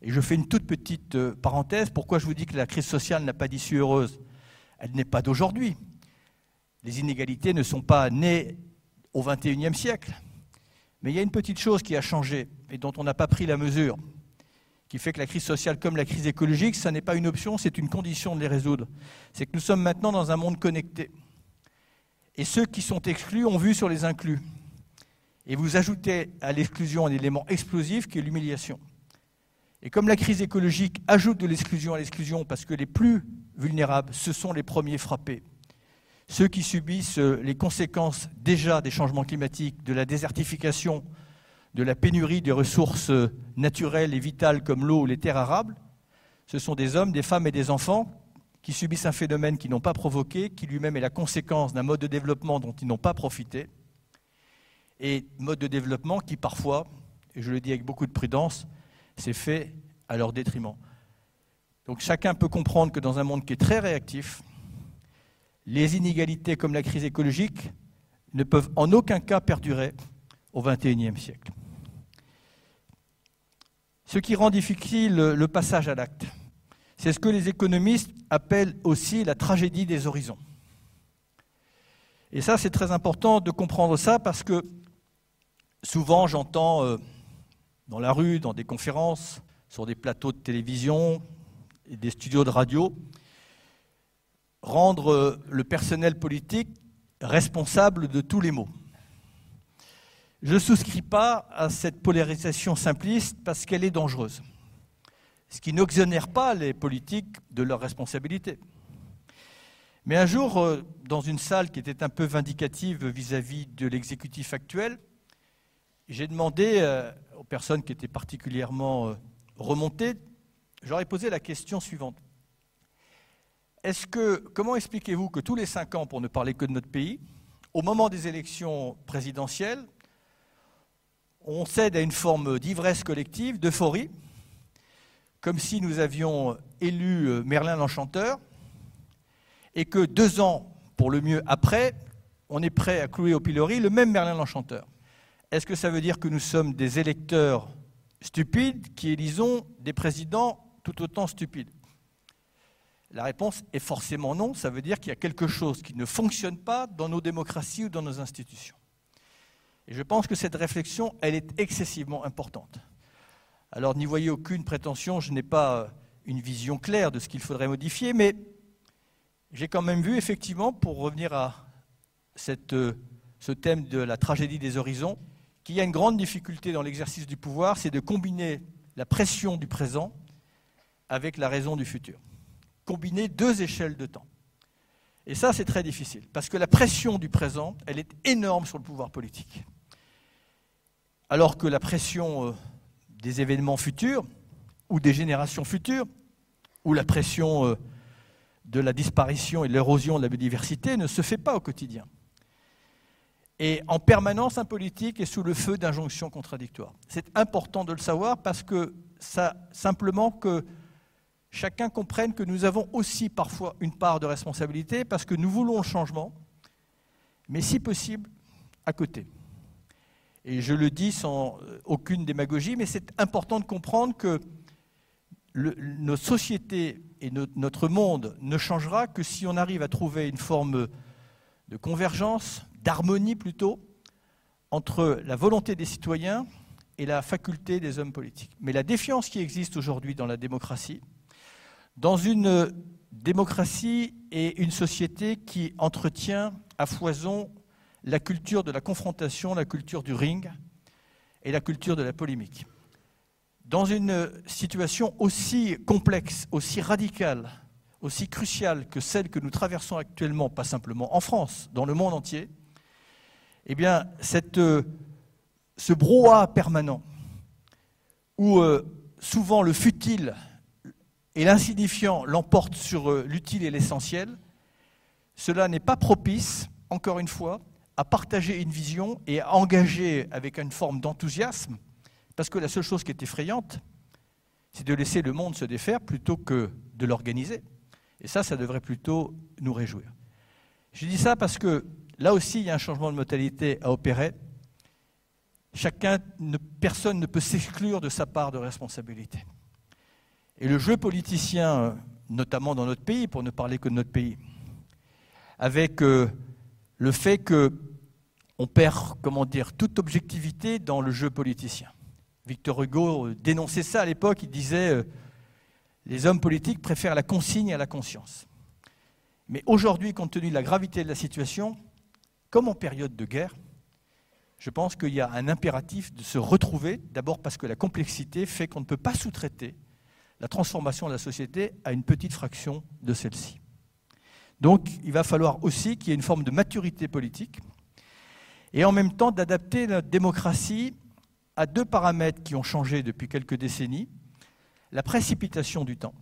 Et 0.02 0.10
je 0.10 0.20
fais 0.20 0.34
une 0.34 0.46
toute 0.46 0.66
petite 0.66 1.14
euh, 1.14 1.34
parenthèse. 1.34 1.90
Pourquoi 1.90 2.18
je 2.18 2.26
vous 2.26 2.34
dis 2.34 2.46
que 2.46 2.56
la 2.56 2.66
crise 2.66 2.86
sociale 2.86 3.24
n'a 3.24 3.34
pas 3.34 3.48
d'issue 3.48 3.76
heureuse? 3.76 4.20
Elle 4.78 4.92
n'est 4.92 5.04
pas 5.04 5.22
d'aujourd'hui. 5.22 5.76
Les 6.82 7.00
inégalités 7.00 7.52
ne 7.52 7.62
sont 7.62 7.82
pas 7.82 8.08
nées 8.08 8.56
au 9.12 9.22
XXIe 9.22 9.74
siècle. 9.74 10.12
Mais 11.02 11.12
il 11.12 11.16
y 11.16 11.18
a 11.18 11.22
une 11.22 11.30
petite 11.30 11.58
chose 11.58 11.82
qui 11.82 11.96
a 11.96 12.00
changé 12.00 12.48
et 12.70 12.78
dont 12.78 12.92
on 12.96 13.04
n'a 13.04 13.14
pas 13.14 13.26
pris 13.26 13.46
la 13.46 13.56
mesure, 13.56 13.96
qui 14.88 14.98
fait 14.98 15.12
que 15.12 15.18
la 15.18 15.26
crise 15.26 15.42
sociale 15.42 15.78
comme 15.78 15.96
la 15.96 16.04
crise 16.04 16.26
écologique, 16.26 16.76
ça 16.76 16.90
n'est 16.90 17.00
pas 17.00 17.14
une 17.14 17.26
option, 17.26 17.58
c'est 17.58 17.78
une 17.78 17.88
condition 17.88 18.34
de 18.34 18.40
les 18.40 18.48
résoudre. 18.48 18.86
C'est 19.32 19.46
que 19.46 19.52
nous 19.54 19.60
sommes 19.60 19.82
maintenant 19.82 20.12
dans 20.12 20.30
un 20.30 20.36
monde 20.36 20.58
connecté. 20.58 21.10
Et 22.40 22.44
ceux 22.44 22.64
qui 22.64 22.80
sont 22.80 23.02
exclus 23.02 23.44
ont 23.44 23.58
vu 23.58 23.74
sur 23.74 23.86
les 23.86 24.06
inclus. 24.06 24.40
Et 25.46 25.56
vous 25.56 25.76
ajoutez 25.76 26.30
à 26.40 26.52
l'exclusion 26.52 27.04
un 27.04 27.12
élément 27.12 27.44
explosif 27.48 28.06
qui 28.06 28.18
est 28.18 28.22
l'humiliation. 28.22 28.80
Et 29.82 29.90
comme 29.90 30.08
la 30.08 30.16
crise 30.16 30.40
écologique 30.40 31.02
ajoute 31.06 31.36
de 31.36 31.46
l'exclusion 31.46 31.92
à 31.92 31.98
l'exclusion, 31.98 32.46
parce 32.46 32.64
que 32.64 32.72
les 32.72 32.86
plus 32.86 33.26
vulnérables, 33.58 34.14
ce 34.14 34.32
sont 34.32 34.54
les 34.54 34.62
premiers 34.62 34.96
frappés, 34.96 35.42
ceux 36.28 36.48
qui 36.48 36.62
subissent 36.62 37.18
euh, 37.18 37.38
les 37.42 37.56
conséquences 37.56 38.30
déjà 38.38 38.80
des 38.80 38.90
changements 38.90 39.24
climatiques, 39.24 39.84
de 39.84 39.92
la 39.92 40.06
désertification, 40.06 41.04
de 41.74 41.82
la 41.82 41.94
pénurie 41.94 42.40
des 42.40 42.52
ressources 42.52 43.10
euh, 43.10 43.36
naturelles 43.58 44.14
et 44.14 44.18
vitales 44.18 44.64
comme 44.64 44.86
l'eau 44.86 45.02
ou 45.02 45.06
les 45.06 45.18
terres 45.18 45.36
arables, 45.36 45.76
ce 46.46 46.58
sont 46.58 46.74
des 46.74 46.96
hommes, 46.96 47.12
des 47.12 47.22
femmes 47.22 47.46
et 47.46 47.52
des 47.52 47.68
enfants 47.68 48.10
qui 48.62 48.72
subissent 48.72 49.06
un 49.06 49.12
phénomène 49.12 49.56
qu'ils 49.56 49.70
n'ont 49.70 49.80
pas 49.80 49.92
provoqué, 49.92 50.50
qui 50.50 50.66
lui-même 50.66 50.96
est 50.96 51.00
la 51.00 51.10
conséquence 51.10 51.72
d'un 51.72 51.82
mode 51.82 52.00
de 52.00 52.06
développement 52.06 52.60
dont 52.60 52.72
ils 52.72 52.86
n'ont 52.86 52.98
pas 52.98 53.14
profité, 53.14 53.68
et 54.98 55.26
mode 55.38 55.58
de 55.58 55.66
développement 55.66 56.18
qui 56.20 56.36
parfois, 56.36 56.86
et 57.34 57.42
je 57.42 57.50
le 57.50 57.60
dis 57.60 57.70
avec 57.70 57.84
beaucoup 57.84 58.06
de 58.06 58.12
prudence, 58.12 58.66
s'est 59.16 59.32
fait 59.32 59.74
à 60.08 60.16
leur 60.16 60.32
détriment. 60.32 60.74
Donc 61.86 62.00
chacun 62.00 62.34
peut 62.34 62.48
comprendre 62.48 62.92
que 62.92 63.00
dans 63.00 63.18
un 63.18 63.24
monde 63.24 63.44
qui 63.44 63.54
est 63.54 63.60
très 63.60 63.78
réactif, 63.78 64.42
les 65.66 65.96
inégalités 65.96 66.56
comme 66.56 66.74
la 66.74 66.82
crise 66.82 67.04
écologique 67.04 67.70
ne 68.34 68.44
peuvent 68.44 68.70
en 68.76 68.92
aucun 68.92 69.20
cas 69.20 69.40
perdurer 69.40 69.92
au 70.52 70.62
XXIe 70.62 71.16
siècle. 71.16 71.52
Ce 74.04 74.18
qui 74.18 74.34
rend 74.34 74.50
difficile 74.50 75.14
le 75.14 75.48
passage 75.48 75.88
à 75.88 75.94
l'acte, 75.94 76.26
c'est 77.00 77.14
ce 77.14 77.18
que 77.18 77.30
les 77.30 77.48
économistes 77.48 78.10
appellent 78.28 78.76
aussi 78.84 79.24
la 79.24 79.34
tragédie 79.34 79.86
des 79.86 80.06
horizons. 80.06 80.36
Et 82.30 82.42
ça, 82.42 82.58
c'est 82.58 82.68
très 82.68 82.92
important 82.92 83.40
de 83.40 83.50
comprendre 83.50 83.96
ça 83.96 84.18
parce 84.18 84.42
que 84.42 84.62
souvent 85.82 86.26
j'entends 86.26 86.84
euh, 86.84 86.98
dans 87.88 88.00
la 88.00 88.12
rue, 88.12 88.38
dans 88.38 88.52
des 88.52 88.64
conférences, 88.64 89.40
sur 89.66 89.86
des 89.86 89.94
plateaux 89.94 90.30
de 90.30 90.36
télévision 90.36 91.22
et 91.86 91.96
des 91.96 92.10
studios 92.10 92.44
de 92.44 92.50
radio, 92.50 92.94
rendre 94.60 95.10
euh, 95.10 95.42
le 95.48 95.64
personnel 95.64 96.18
politique 96.18 96.68
responsable 97.22 98.08
de 98.08 98.20
tous 98.20 98.42
les 98.42 98.50
maux. 98.50 98.68
Je 100.42 100.52
ne 100.52 100.58
souscris 100.58 101.02
pas 101.02 101.48
à 101.50 101.70
cette 101.70 102.02
polarisation 102.02 102.76
simpliste 102.76 103.38
parce 103.42 103.64
qu'elle 103.64 103.84
est 103.84 103.90
dangereuse, 103.90 104.42
ce 105.50 105.60
qui 105.60 105.72
n'exonère 105.72 106.28
pas 106.28 106.54
les 106.54 106.72
politiques 106.72 107.36
de 107.50 107.62
leurs 107.62 107.80
responsabilités. 107.80 108.58
Mais 110.06 110.16
un 110.16 110.26
jour, 110.26 110.58
euh, 110.58 110.82
dans 111.04 111.20
une 111.20 111.38
salle 111.38 111.70
qui 111.70 111.78
était 111.78 112.02
un 112.02 112.08
peu 112.08 112.24
vindicative 112.24 113.06
vis-à-vis 113.06 113.66
de 113.66 113.86
l'exécutif 113.86 114.54
actuel, 114.54 114.98
j'ai 116.08 116.26
demandé 116.26 116.78
euh, 116.78 117.12
aux 117.36 117.44
personnes 117.44 117.82
qui 117.82 117.92
étaient 117.92 118.08
particulièrement 118.08 119.14
remontées, 119.58 120.14
j'aurais 120.82 121.04
posé 121.04 121.28
la 121.28 121.38
question 121.38 121.80
suivante 121.80 122.16
est-ce 123.82 124.06
que, 124.06 124.36
comment 124.36 124.76
expliquez-vous 124.76 125.30
que 125.30 125.40
tous 125.40 125.54
les 125.54 125.66
cinq 125.66 125.94
ans, 125.94 126.06
pour 126.06 126.20
ne 126.20 126.28
parler 126.28 126.54
que 126.54 126.66
de 126.66 126.72
notre 126.72 126.88
pays, 126.88 127.18
au 127.72 127.82
moment 127.82 128.08
des 128.08 128.28
élections 128.28 128.96
présidentielles, 129.06 129.84
on 131.42 131.64
cède 131.64 131.96
à 131.96 132.00
une 132.00 132.12
forme 132.12 132.58
d'ivresse 132.58 133.02
collective, 133.02 133.58
d'euphorie, 133.58 134.10
comme 135.40 135.58
si 135.58 135.80
nous 135.80 135.98
avions 135.98 136.56
élu 136.80 137.28
euh, 137.28 137.42
Merlin 137.44 137.76
l'Enchanteur, 137.76 138.38
et 139.74 139.84
que 139.84 140.04
deux 140.04 140.40
ans, 140.40 140.74
pour 140.96 141.10
le 141.10 141.20
mieux 141.20 141.42
après, 141.46 141.94
on 142.48 142.62
est 142.62 142.70
prêt 142.70 143.00
à 143.00 143.08
clouer 143.08 143.34
au 143.34 143.40
pilori 143.40 143.80
le 143.80 143.90
même 143.90 144.10
Merlin 144.10 144.34
l'Enchanteur. 144.34 144.86
Est-ce 145.50 145.66
que 145.66 145.74
ça 145.74 145.90
veut 145.90 146.00
dire 146.00 146.18
que 146.18 146.28
nous 146.28 146.40
sommes 146.40 146.74
des 146.74 146.98
électeurs 146.98 147.68
stupides 148.20 148.94
qui 148.94 149.10
élisons 149.10 149.66
des 149.80 149.92
présidents 149.92 150.64
tout 150.82 151.00
autant 151.02 151.26
stupides? 151.26 151.70
La 153.12 153.24
réponse 153.24 153.64
est 153.72 153.80
forcément 153.80 154.34
non. 154.34 154.54
Ça 154.54 154.70
veut 154.70 154.82
dire 154.82 155.00
qu'il 155.00 155.08
y 155.08 155.12
a 155.12 155.16
quelque 155.16 155.48
chose 155.48 155.82
qui 155.82 155.94
ne 155.94 156.04
fonctionne 156.04 156.56
pas 156.56 156.86
dans 156.86 157.08
nos 157.08 157.20
démocraties 157.20 157.86
ou 157.86 157.88
dans 157.88 158.02
nos 158.02 158.20
institutions. 158.20 158.76
Et 159.88 159.94
je 159.94 160.02
pense 160.02 160.28
que 160.28 160.36
cette 160.36 160.54
réflexion, 160.54 161.14
elle 161.20 161.34
est 161.34 161.58
excessivement 161.58 162.24
importante. 162.24 162.78
Alors 163.72 163.96
n'y 163.96 164.04
voyez 164.04 164.30
aucune 164.30 164.64
prétention, 164.64 165.20
je 165.20 165.32
n'ai 165.32 165.44
pas 165.44 165.90
une 166.24 166.40
vision 166.40 166.76
claire 166.76 167.12
de 167.12 167.20
ce 167.20 167.28
qu'il 167.28 167.40
faudrait 167.40 167.68
modifier, 167.68 168.12
mais 168.12 168.34
j'ai 169.52 169.68
quand 169.68 169.82
même 169.82 170.02
vu 170.02 170.16
effectivement, 170.16 170.72
pour 170.72 170.98
revenir 170.98 171.32
à 171.32 171.54
ce 172.34 173.52
thème 173.52 173.84
de 173.84 173.98
la 173.98 174.16
tragédie 174.16 174.58
des 174.58 174.76
horizons, 174.76 175.18
qu'il 175.62 175.76
y 175.76 175.80
a 175.80 175.84
une 175.84 175.92
grande 175.92 176.16
difficulté 176.16 176.72
dans 176.72 176.82
l'exercice 176.82 177.28
du 177.28 177.36
pouvoir, 177.36 177.76
c'est 177.76 177.90
de 177.90 178.00
combiner 178.00 178.60
la 178.96 179.06
pression 179.06 179.56
du 179.56 179.68
présent 179.68 180.12
avec 181.08 181.36
la 181.36 181.48
raison 181.48 181.76
du 181.76 181.84
futur. 181.84 182.18
Combiner 182.84 183.28
deux 183.28 183.62
échelles 183.62 183.96
de 183.96 184.06
temps. 184.06 184.26
Et 185.26 185.36
ça, 185.36 185.52
c'est 185.52 185.64
très 185.64 185.84
difficile, 185.84 186.26
parce 186.32 186.48
que 186.48 186.56
la 186.56 186.66
pression 186.66 187.18
du 187.18 187.28
présent, 187.28 187.76
elle 187.86 188.00
est 188.00 188.10
énorme 188.24 188.66
sur 188.66 188.78
le 188.78 188.84
pouvoir 188.84 189.10
politique. 189.10 189.64
Alors 191.28 191.56
que 191.56 191.68
la 191.68 191.78
pression 191.78 192.48
euh, 192.48 192.52
des 193.20 193.40
événements 193.40 193.76
futurs, 193.76 194.24
ou 194.88 195.00
des 195.00 195.12
générations 195.12 195.64
futures, 195.64 196.06
ou 196.84 196.94
la 196.94 197.04
pression 197.04 197.66
euh, 197.66 197.74
de 198.64 198.80
la 198.80 198.92
disparition 198.92 199.64
et 199.64 199.68
de 199.68 199.72
l'érosion 199.72 200.18
de 200.18 200.22
la 200.22 200.28
biodiversité 200.28 200.96
ne 200.96 201.06
se 201.06 201.22
fait 201.22 201.38
pas 201.38 201.54
au 201.54 201.60
quotidien. 201.60 202.04
Et 203.58 203.82
en 203.88 203.98
permanence, 203.98 204.56
un 204.56 204.64
politique 204.64 205.20
est 205.20 205.26
sous 205.26 205.42
le 205.42 205.52
feu 205.52 205.76
d'injonctions 205.76 206.30
contradictoires. 206.30 206.94
C'est 207.08 207.26
important 207.36 207.84
de 207.84 207.92
le 207.92 207.98
savoir 207.98 208.38
parce 208.38 208.62
que 208.62 208.94
ça, 209.18 209.54
simplement 209.70 210.30
que 210.30 210.64
chacun 211.50 211.90
comprenne 211.90 212.32
que 212.32 212.42
nous 212.42 212.64
avons 212.64 212.88
aussi 212.92 213.28
parfois 213.28 213.76
une 213.80 213.94
part 213.94 214.18
de 214.18 214.26
responsabilité 214.26 215.04
parce 215.04 215.26
que 215.26 215.34
nous 215.34 215.50
voulons 215.50 215.76
le 215.76 215.82
changement, 215.82 216.32
mais 217.48 217.60
si 217.60 217.80
possible, 217.80 218.30
à 218.86 218.94
côté. 218.94 219.26
Et 220.44 220.62
je 220.62 220.72
le 220.74 220.90
dis 220.90 221.12
sans 221.12 221.58
euh, 221.62 221.78
aucune 221.84 222.24
démagogie, 222.24 222.76
mais 222.76 222.86
c'est 222.86 223.12
important 223.20 223.60
de 223.60 223.64
comprendre 223.64 224.16
que 224.16 224.40
nos 225.54 226.16
sociétés 226.16 227.02
et 227.20 227.30
notre 227.56 227.88
monde 227.88 228.36
ne 228.40 228.56
changera 228.56 229.08
que 229.08 229.22
si 229.22 229.46
on 229.46 229.56
arrive 229.56 229.82
à 229.82 229.88
trouver 229.88 230.28
une 230.28 230.36
forme 230.36 230.86
de 231.68 231.76
convergence, 231.76 232.62
d'harmonie 232.82 233.34
plutôt, 233.34 233.80
entre 234.70 235.20
la 235.24 235.36
volonté 235.36 235.74
des 235.74 235.84
citoyens 235.84 236.46
et 236.98 237.06
la 237.06 237.20
faculté 237.20 237.80
des 237.80 237.98
hommes 237.98 238.12
politiques. 238.12 238.56
Mais 238.60 238.72
la 238.72 238.82
défiance 238.82 239.28
qui 239.28 239.40
existe 239.40 239.76
aujourd'hui 239.76 240.14
dans 240.14 240.26
la 240.26 240.36
démocratie, 240.36 241.00
dans 241.96 242.16
une 242.16 242.72
démocratie 243.10 244.14
et 244.30 244.62
une 244.62 244.70
société 244.70 245.36
qui 245.36 245.74
entretient 245.78 246.54
à 246.78 246.86
foison 246.86 247.50
la 248.04 248.20
culture 248.20 248.64
de 248.64 248.70
la 248.70 248.80
confrontation, 248.80 249.54
la 249.54 249.64
culture 249.64 250.02
du 250.02 250.14
ring 250.14 250.50
et 251.42 251.52
la 251.52 251.60
culture 251.60 251.96
de 251.96 252.02
la 252.02 252.12
polémique. 252.12 252.66
Dans 253.64 253.84
une 253.84 254.30
situation 254.46 255.14
aussi 255.18 255.76
complexe, 255.86 256.46
aussi 256.50 256.80
radicale, 256.80 257.48
aussi 258.00 258.28
cruciale 258.28 258.88
que 258.88 259.00
celle 259.00 259.28
que 259.28 259.38
nous 259.38 259.50
traversons 259.50 259.96
actuellement, 259.96 260.48
pas 260.48 260.64
simplement 260.64 261.14
en 261.14 261.20
France, 261.20 261.70
dans 261.72 261.84
le 261.84 261.94
monde 261.94 262.14
entier, 262.14 262.48
eh 263.66 263.74
bien, 263.74 264.06
euh, 264.56 264.82
ce 265.76 265.92
brouhaha 265.92 266.48
permanent, 266.48 267.02
où 268.38 268.58
euh, 268.60 268.84
souvent 269.18 269.62
le 269.62 269.72
futile 269.72 270.34
et 271.34 271.44
l'insignifiant 271.44 272.24
l'emportent 272.24 272.74
sur 272.74 273.10
euh, 273.10 273.24
l'utile 273.26 273.64
et 273.64 273.70
l'essentiel, 273.70 274.36
cela 275.36 275.68
n'est 275.68 275.80
pas 275.80 275.96
propice, 275.96 276.68
encore 276.88 277.18
une 277.18 277.28
fois, 277.28 277.60
à 278.00 278.04
partager 278.04 278.62
une 278.62 278.70
vision 278.70 279.20
et 279.26 279.40
à 279.40 279.54
engager 279.54 280.26
avec 280.30 280.58
une 280.58 280.70
forme 280.70 281.00
d'enthousiasme, 281.00 281.76
parce 282.34 282.48
que 282.48 282.58
la 282.58 282.68
seule 282.68 282.82
chose 282.82 283.04
qui 283.04 283.10
est 283.10 283.22
effrayante, 283.22 283.80
c'est 284.72 284.86
de 284.86 284.94
laisser 284.94 285.22
le 285.22 285.32
monde 285.32 285.54
se 285.54 285.64
défaire 285.64 286.00
plutôt 286.00 286.36
que 286.36 286.70
de 286.94 287.06
l'organiser. 287.06 287.62
Et 288.20 288.28
ça, 288.28 288.42
ça 288.42 288.56
devrait 288.56 288.80
plutôt 288.80 289.34
nous 289.60 289.72
réjouir. 289.72 290.12
Je 290.92 291.06
dis 291.06 291.18
ça 291.18 291.36
parce 291.36 291.58
que 291.58 291.84
Là 292.20 292.34
aussi, 292.34 292.60
il 292.60 292.66
y 292.66 292.70
a 292.70 292.74
un 292.74 292.78
changement 292.78 293.10
de 293.10 293.16
modalité 293.16 293.78
à 293.80 293.90
opérer. 293.90 294.32
Chacun, 295.72 296.18
personne 296.78 297.18
ne 297.18 297.24
peut 297.24 297.40
s'exclure 297.40 298.02
de 298.02 298.10
sa 298.10 298.26
part 298.26 298.52
de 298.52 298.58
responsabilité. 298.58 299.46
Et 300.58 300.68
le 300.68 300.78
jeu 300.78 300.98
politicien, 300.98 301.96
notamment 302.28 302.74
dans 302.74 302.84
notre 302.84 303.02
pays, 303.02 303.26
pour 303.26 303.42
ne 303.42 303.48
parler 303.48 303.78
que 303.78 303.88
de 303.88 303.94
notre 303.94 304.10
pays, 304.10 304.36
avec 305.58 306.02
euh, 306.02 306.28
le 307.00 307.12
fait 307.12 307.38
qu'on 307.38 308.66
perd, 308.66 309.14
comment 309.22 309.46
dire, 309.46 309.72
toute 309.72 309.98
objectivité 309.98 310.78
dans 310.78 311.00
le 311.00 311.10
jeu 311.10 311.30
politicien. 311.30 311.90
Victor 312.46 312.82
Hugo 312.82 313.26
euh, 313.26 313.34
dénonçait 313.34 313.82
ça 313.82 314.02
à 314.02 314.04
l'époque, 314.04 314.42
il 314.42 314.50
disait 314.50 314.90
euh, 314.90 315.02
les 316.04 316.26
hommes 316.26 316.40
politiques 316.40 316.82
préfèrent 316.82 317.14
la 317.14 317.22
consigne 317.22 317.72
à 317.72 317.78
la 317.78 317.86
conscience. 317.86 318.46
Mais 319.48 319.62
aujourd'hui, 319.64 320.12
compte 320.12 320.32
tenu 320.32 320.50
de 320.50 320.54
la 320.54 320.62
gravité 320.62 321.02
de 321.02 321.08
la 321.08 321.14
situation, 321.14 321.74
comme 322.50 322.68
en 322.68 322.74
période 322.74 323.16
de 323.16 323.24
guerre, 323.24 323.54
je 324.58 324.68
pense 324.68 324.94
qu'il 324.94 325.14
y 325.14 325.22
a 325.22 325.30
un 325.32 325.48
impératif 325.48 326.12
de 326.12 326.22
se 326.22 326.36
retrouver, 326.36 327.00
d'abord 327.12 327.38
parce 327.38 327.56
que 327.56 327.66
la 327.66 327.76
complexité 327.76 328.44
fait 328.44 328.68
qu'on 328.68 328.80
ne 328.80 328.84
peut 328.84 328.98
pas 328.98 329.14
sous-traiter 329.14 329.74
la 330.38 330.48
transformation 330.48 331.06
de 331.06 331.12
la 331.12 331.18
société 331.18 331.72
à 331.82 331.92
une 331.92 332.04
petite 332.04 332.34
fraction 332.34 332.84
de 333.00 333.14
celle-ci. 333.14 333.58
Donc 334.60 334.88
il 335.04 335.12
va 335.12 335.24
falloir 335.24 335.62
aussi 335.64 335.96
qu'il 335.96 336.08
y 336.08 336.10
ait 336.12 336.14
une 336.14 336.22
forme 336.22 336.44
de 336.44 336.50
maturité 336.50 337.08
politique 337.08 337.60
et 338.72 338.84
en 338.84 338.92
même 338.92 339.12
temps 339.12 339.32
d'adapter 339.32 339.86
la 339.86 340.02
démocratie 340.02 340.94
à 341.56 341.66
deux 341.66 341.84
paramètres 341.84 342.42
qui 342.42 342.54
ont 342.54 342.62
changé 342.62 343.02
depuis 343.02 343.28
quelques 343.28 343.56
décennies. 343.56 344.08
La 344.92 345.02
précipitation 345.02 345.84
du 345.84 345.96
temps. 345.96 346.14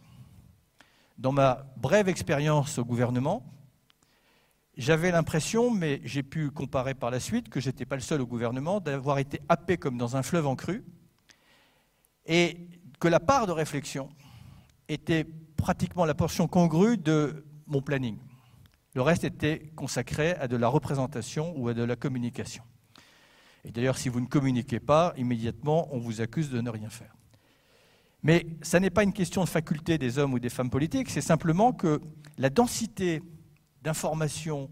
Dans 1.18 1.32
ma 1.32 1.66
brève 1.76 2.08
expérience 2.08 2.78
au 2.78 2.84
gouvernement, 2.84 3.44
j'avais 4.76 5.10
l'impression, 5.10 5.70
mais 5.70 6.00
j'ai 6.04 6.22
pu 6.22 6.50
comparer 6.50 6.94
par 6.94 7.10
la 7.10 7.18
suite, 7.18 7.48
que 7.48 7.60
je 7.60 7.68
n'étais 7.68 7.84
pas 7.84 7.96
le 7.96 8.02
seul 8.02 8.20
au 8.20 8.26
gouvernement, 8.26 8.78
d'avoir 8.80 9.18
été 9.18 9.40
happé 9.48 9.76
comme 9.76 9.98
dans 9.98 10.16
un 10.16 10.22
fleuve 10.22 10.46
en 10.46 10.54
crue, 10.54 10.84
et 12.26 12.68
que 13.00 13.08
la 13.08 13.20
part 13.20 13.46
de 13.46 13.52
réflexion 13.52 14.08
était 14.88 15.24
pratiquement 15.56 16.04
la 16.04 16.14
portion 16.14 16.46
congrue 16.46 16.96
de 16.96 17.44
mon 17.66 17.82
planning. 17.82 18.18
Le 18.94 19.02
reste 19.02 19.24
était 19.24 19.70
consacré 19.76 20.32
à 20.34 20.48
de 20.48 20.56
la 20.56 20.68
représentation 20.68 21.52
ou 21.56 21.68
à 21.68 21.74
de 21.74 21.82
la 21.82 21.96
communication. 21.96 22.64
Et 23.64 23.70
d'ailleurs, 23.70 23.98
si 23.98 24.08
vous 24.08 24.20
ne 24.20 24.26
communiquez 24.26 24.80
pas, 24.80 25.12
immédiatement, 25.16 25.88
on 25.92 25.98
vous 25.98 26.20
accuse 26.20 26.50
de 26.50 26.60
ne 26.60 26.70
rien 26.70 26.88
faire. 26.88 27.14
Mais 28.22 28.46
ça 28.62 28.80
n'est 28.80 28.90
pas 28.90 29.04
une 29.04 29.12
question 29.12 29.44
de 29.44 29.48
faculté 29.48 29.98
des 29.98 30.18
hommes 30.18 30.34
ou 30.34 30.38
des 30.38 30.48
femmes 30.48 30.70
politiques, 30.70 31.10
c'est 31.10 31.20
simplement 31.20 31.72
que 31.72 32.00
la 32.36 32.50
densité 32.50 33.22
d'informations, 33.82 34.70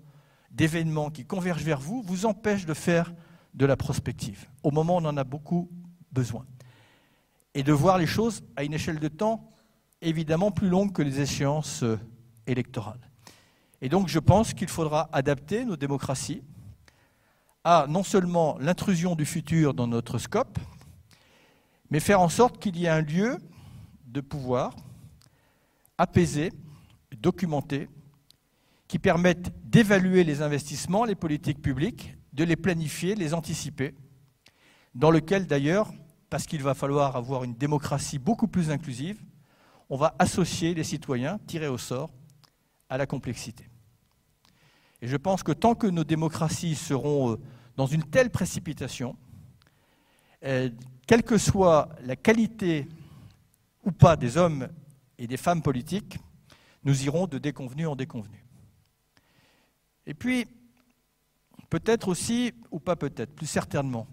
d'événements 0.50 1.10
qui 1.10 1.24
convergent 1.24 1.62
vers 1.62 1.80
vous, 1.80 2.02
vous 2.02 2.26
empêche 2.26 2.66
de 2.66 2.74
faire 2.74 3.12
de 3.54 3.66
la 3.66 3.76
prospective, 3.76 4.48
au 4.62 4.70
moment 4.70 4.96
où 4.96 5.00
on 5.00 5.04
en 5.04 5.16
a 5.16 5.24
beaucoup 5.24 5.70
besoin. 6.10 6.44
Et 7.54 7.62
de 7.62 7.72
voir 7.72 7.98
les 7.98 8.06
choses 8.06 8.42
à 8.56 8.64
une 8.64 8.74
échelle 8.74 8.98
de 8.98 9.08
temps 9.08 9.50
évidemment 10.02 10.50
plus 10.50 10.68
longue 10.68 10.92
que 10.92 11.02
les 11.02 11.20
échéances 11.20 11.82
euh, 11.82 11.98
électorales. 12.46 13.10
Et 13.82 13.88
donc 13.88 14.08
je 14.08 14.18
pense 14.18 14.54
qu'il 14.54 14.68
faudra 14.68 15.08
adapter 15.12 15.64
nos 15.64 15.76
démocraties 15.76 16.42
à 17.64 17.86
non 17.88 18.02
seulement 18.02 18.56
l'intrusion 18.60 19.16
du 19.16 19.26
futur 19.26 19.74
dans 19.74 19.86
notre 19.86 20.18
scope, 20.18 20.58
mais 21.90 22.00
faire 22.00 22.20
en 22.20 22.28
sorte 22.28 22.58
qu'il 22.58 22.76
y 22.76 22.86
ait 22.86 22.88
un 22.88 23.00
lieu 23.00 23.38
de 24.06 24.20
pouvoir 24.20 24.74
apaisé, 25.98 26.52
documenté, 27.16 27.88
qui 28.88 28.98
permettent 28.98 29.52
d'évaluer 29.68 30.22
les 30.22 30.42
investissements, 30.42 31.04
les 31.04 31.14
politiques 31.14 31.60
publiques, 31.60 32.16
de 32.32 32.44
les 32.44 32.56
planifier, 32.56 33.14
les 33.14 33.34
anticiper, 33.34 33.94
dans 34.94 35.10
lequel 35.10 35.46
d'ailleurs, 35.46 35.90
parce 36.30 36.46
qu'il 36.46 36.62
va 36.62 36.74
falloir 36.74 37.16
avoir 37.16 37.44
une 37.44 37.54
démocratie 37.54 38.18
beaucoup 38.18 38.46
plus 38.46 38.70
inclusive, 38.70 39.20
on 39.88 39.96
va 39.96 40.14
associer 40.18 40.74
les 40.74 40.84
citoyens 40.84 41.38
tirés 41.46 41.68
au 41.68 41.78
sort 41.78 42.10
à 42.88 42.96
la 42.96 43.06
complexité. 43.06 43.68
Et 45.02 45.08
je 45.08 45.16
pense 45.16 45.42
que 45.42 45.52
tant 45.52 45.74
que 45.74 45.86
nos 45.86 46.04
démocraties 46.04 46.74
seront 46.74 47.32
euh, 47.32 47.36
dans 47.76 47.86
une 47.86 48.02
telle 48.02 48.30
précipitation, 48.30 49.16
euh, 50.44 50.70
quelle 51.06 51.22
que 51.22 51.38
soit 51.38 51.88
la 52.02 52.16
qualité 52.16 52.88
ou 53.84 53.92
pas 53.92 54.16
des 54.16 54.36
hommes 54.36 54.68
et 55.18 55.26
des 55.26 55.36
femmes 55.36 55.62
politiques, 55.62 56.18
nous 56.84 57.04
irons 57.04 57.26
de 57.26 57.38
déconvenu 57.38 57.86
en 57.86 57.96
déconvenu. 57.96 58.44
Et 60.06 60.14
puis, 60.14 60.46
peut-être 61.68 62.08
aussi, 62.08 62.52
ou 62.70 62.80
pas 62.80 62.96
peut-être, 62.96 63.34
plus 63.34 63.46
certainement, 63.46 64.06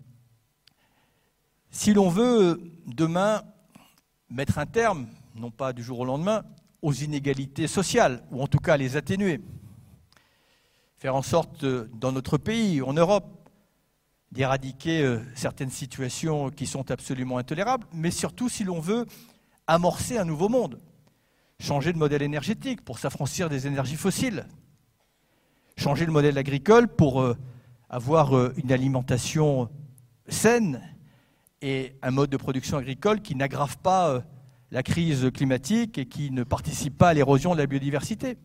si 1.70 1.94
l'on 1.94 2.10
veut 2.10 2.62
demain 2.86 3.44
mettre 4.30 4.58
un 4.58 4.66
terme, 4.66 5.08
non 5.36 5.52
pas 5.52 5.74
du 5.74 5.84
jour 5.84 6.00
au 6.00 6.06
lendemain, 6.06 6.44
aux 6.84 6.94
inégalités 6.94 7.68
sociales, 7.68 8.22
ou 8.30 8.44
en 8.44 8.48
tout 8.48 8.60
cas 8.60 8.78
les 8.78 8.98
atténuer, 8.98 9.40
faire 10.98 11.16
en 11.16 11.22
sorte, 11.22 11.66
dans 11.66 12.12
notre 12.12 12.38
pays, 12.38 12.82
en 12.82 12.94
Europe, 12.94 13.50
d'éradiquer 14.32 15.02
euh, 15.02 15.20
certaines 15.34 15.70
situations 15.70 16.50
qui 16.50 16.68
sont 16.68 16.92
absolument 16.92 17.38
intolérables, 17.38 17.88
mais 17.94 18.12
surtout 18.12 18.50
si 18.50 18.64
l'on 18.64 18.80
veut 18.80 19.06
amorcer 19.66 20.18
un 20.18 20.26
nouveau 20.26 20.50
monde, 20.50 20.82
changer 21.60 21.94
de 21.94 21.98
modèle 21.98 22.22
énergétique 22.22 22.84
pour 22.84 23.00
s'affranchir 23.00 23.48
des 23.48 23.66
énergies 23.66 23.96
fossiles, 23.96 24.46
changer 25.78 26.06
le 26.06 26.12
modèle 26.12 26.38
agricole 26.38 26.90
pour 26.90 27.22
euh, 27.22 27.38
avoir 27.90 28.36
euh, 28.36 28.54
une 28.58 28.74
alimentation 28.74 29.70
saine 30.28 30.82
et 31.62 31.96
un 32.02 32.12
mode 32.12 32.30
de 32.30 32.38
production 32.38 32.78
agricole 32.78 33.22
qui 33.22 33.36
n'aggrave 33.36 33.78
pas 33.78 34.24
la 34.74 34.82
crise 34.82 35.30
climatique 35.32 36.00
et 36.00 36.08
qui 36.08 36.32
ne 36.32 36.44
participe 36.44 36.98
pas 36.98 37.10
à 37.10 37.14
l'érosion 37.14 37.54
de 37.54 37.60
la 37.60 37.68
biodiversité. 37.68 38.38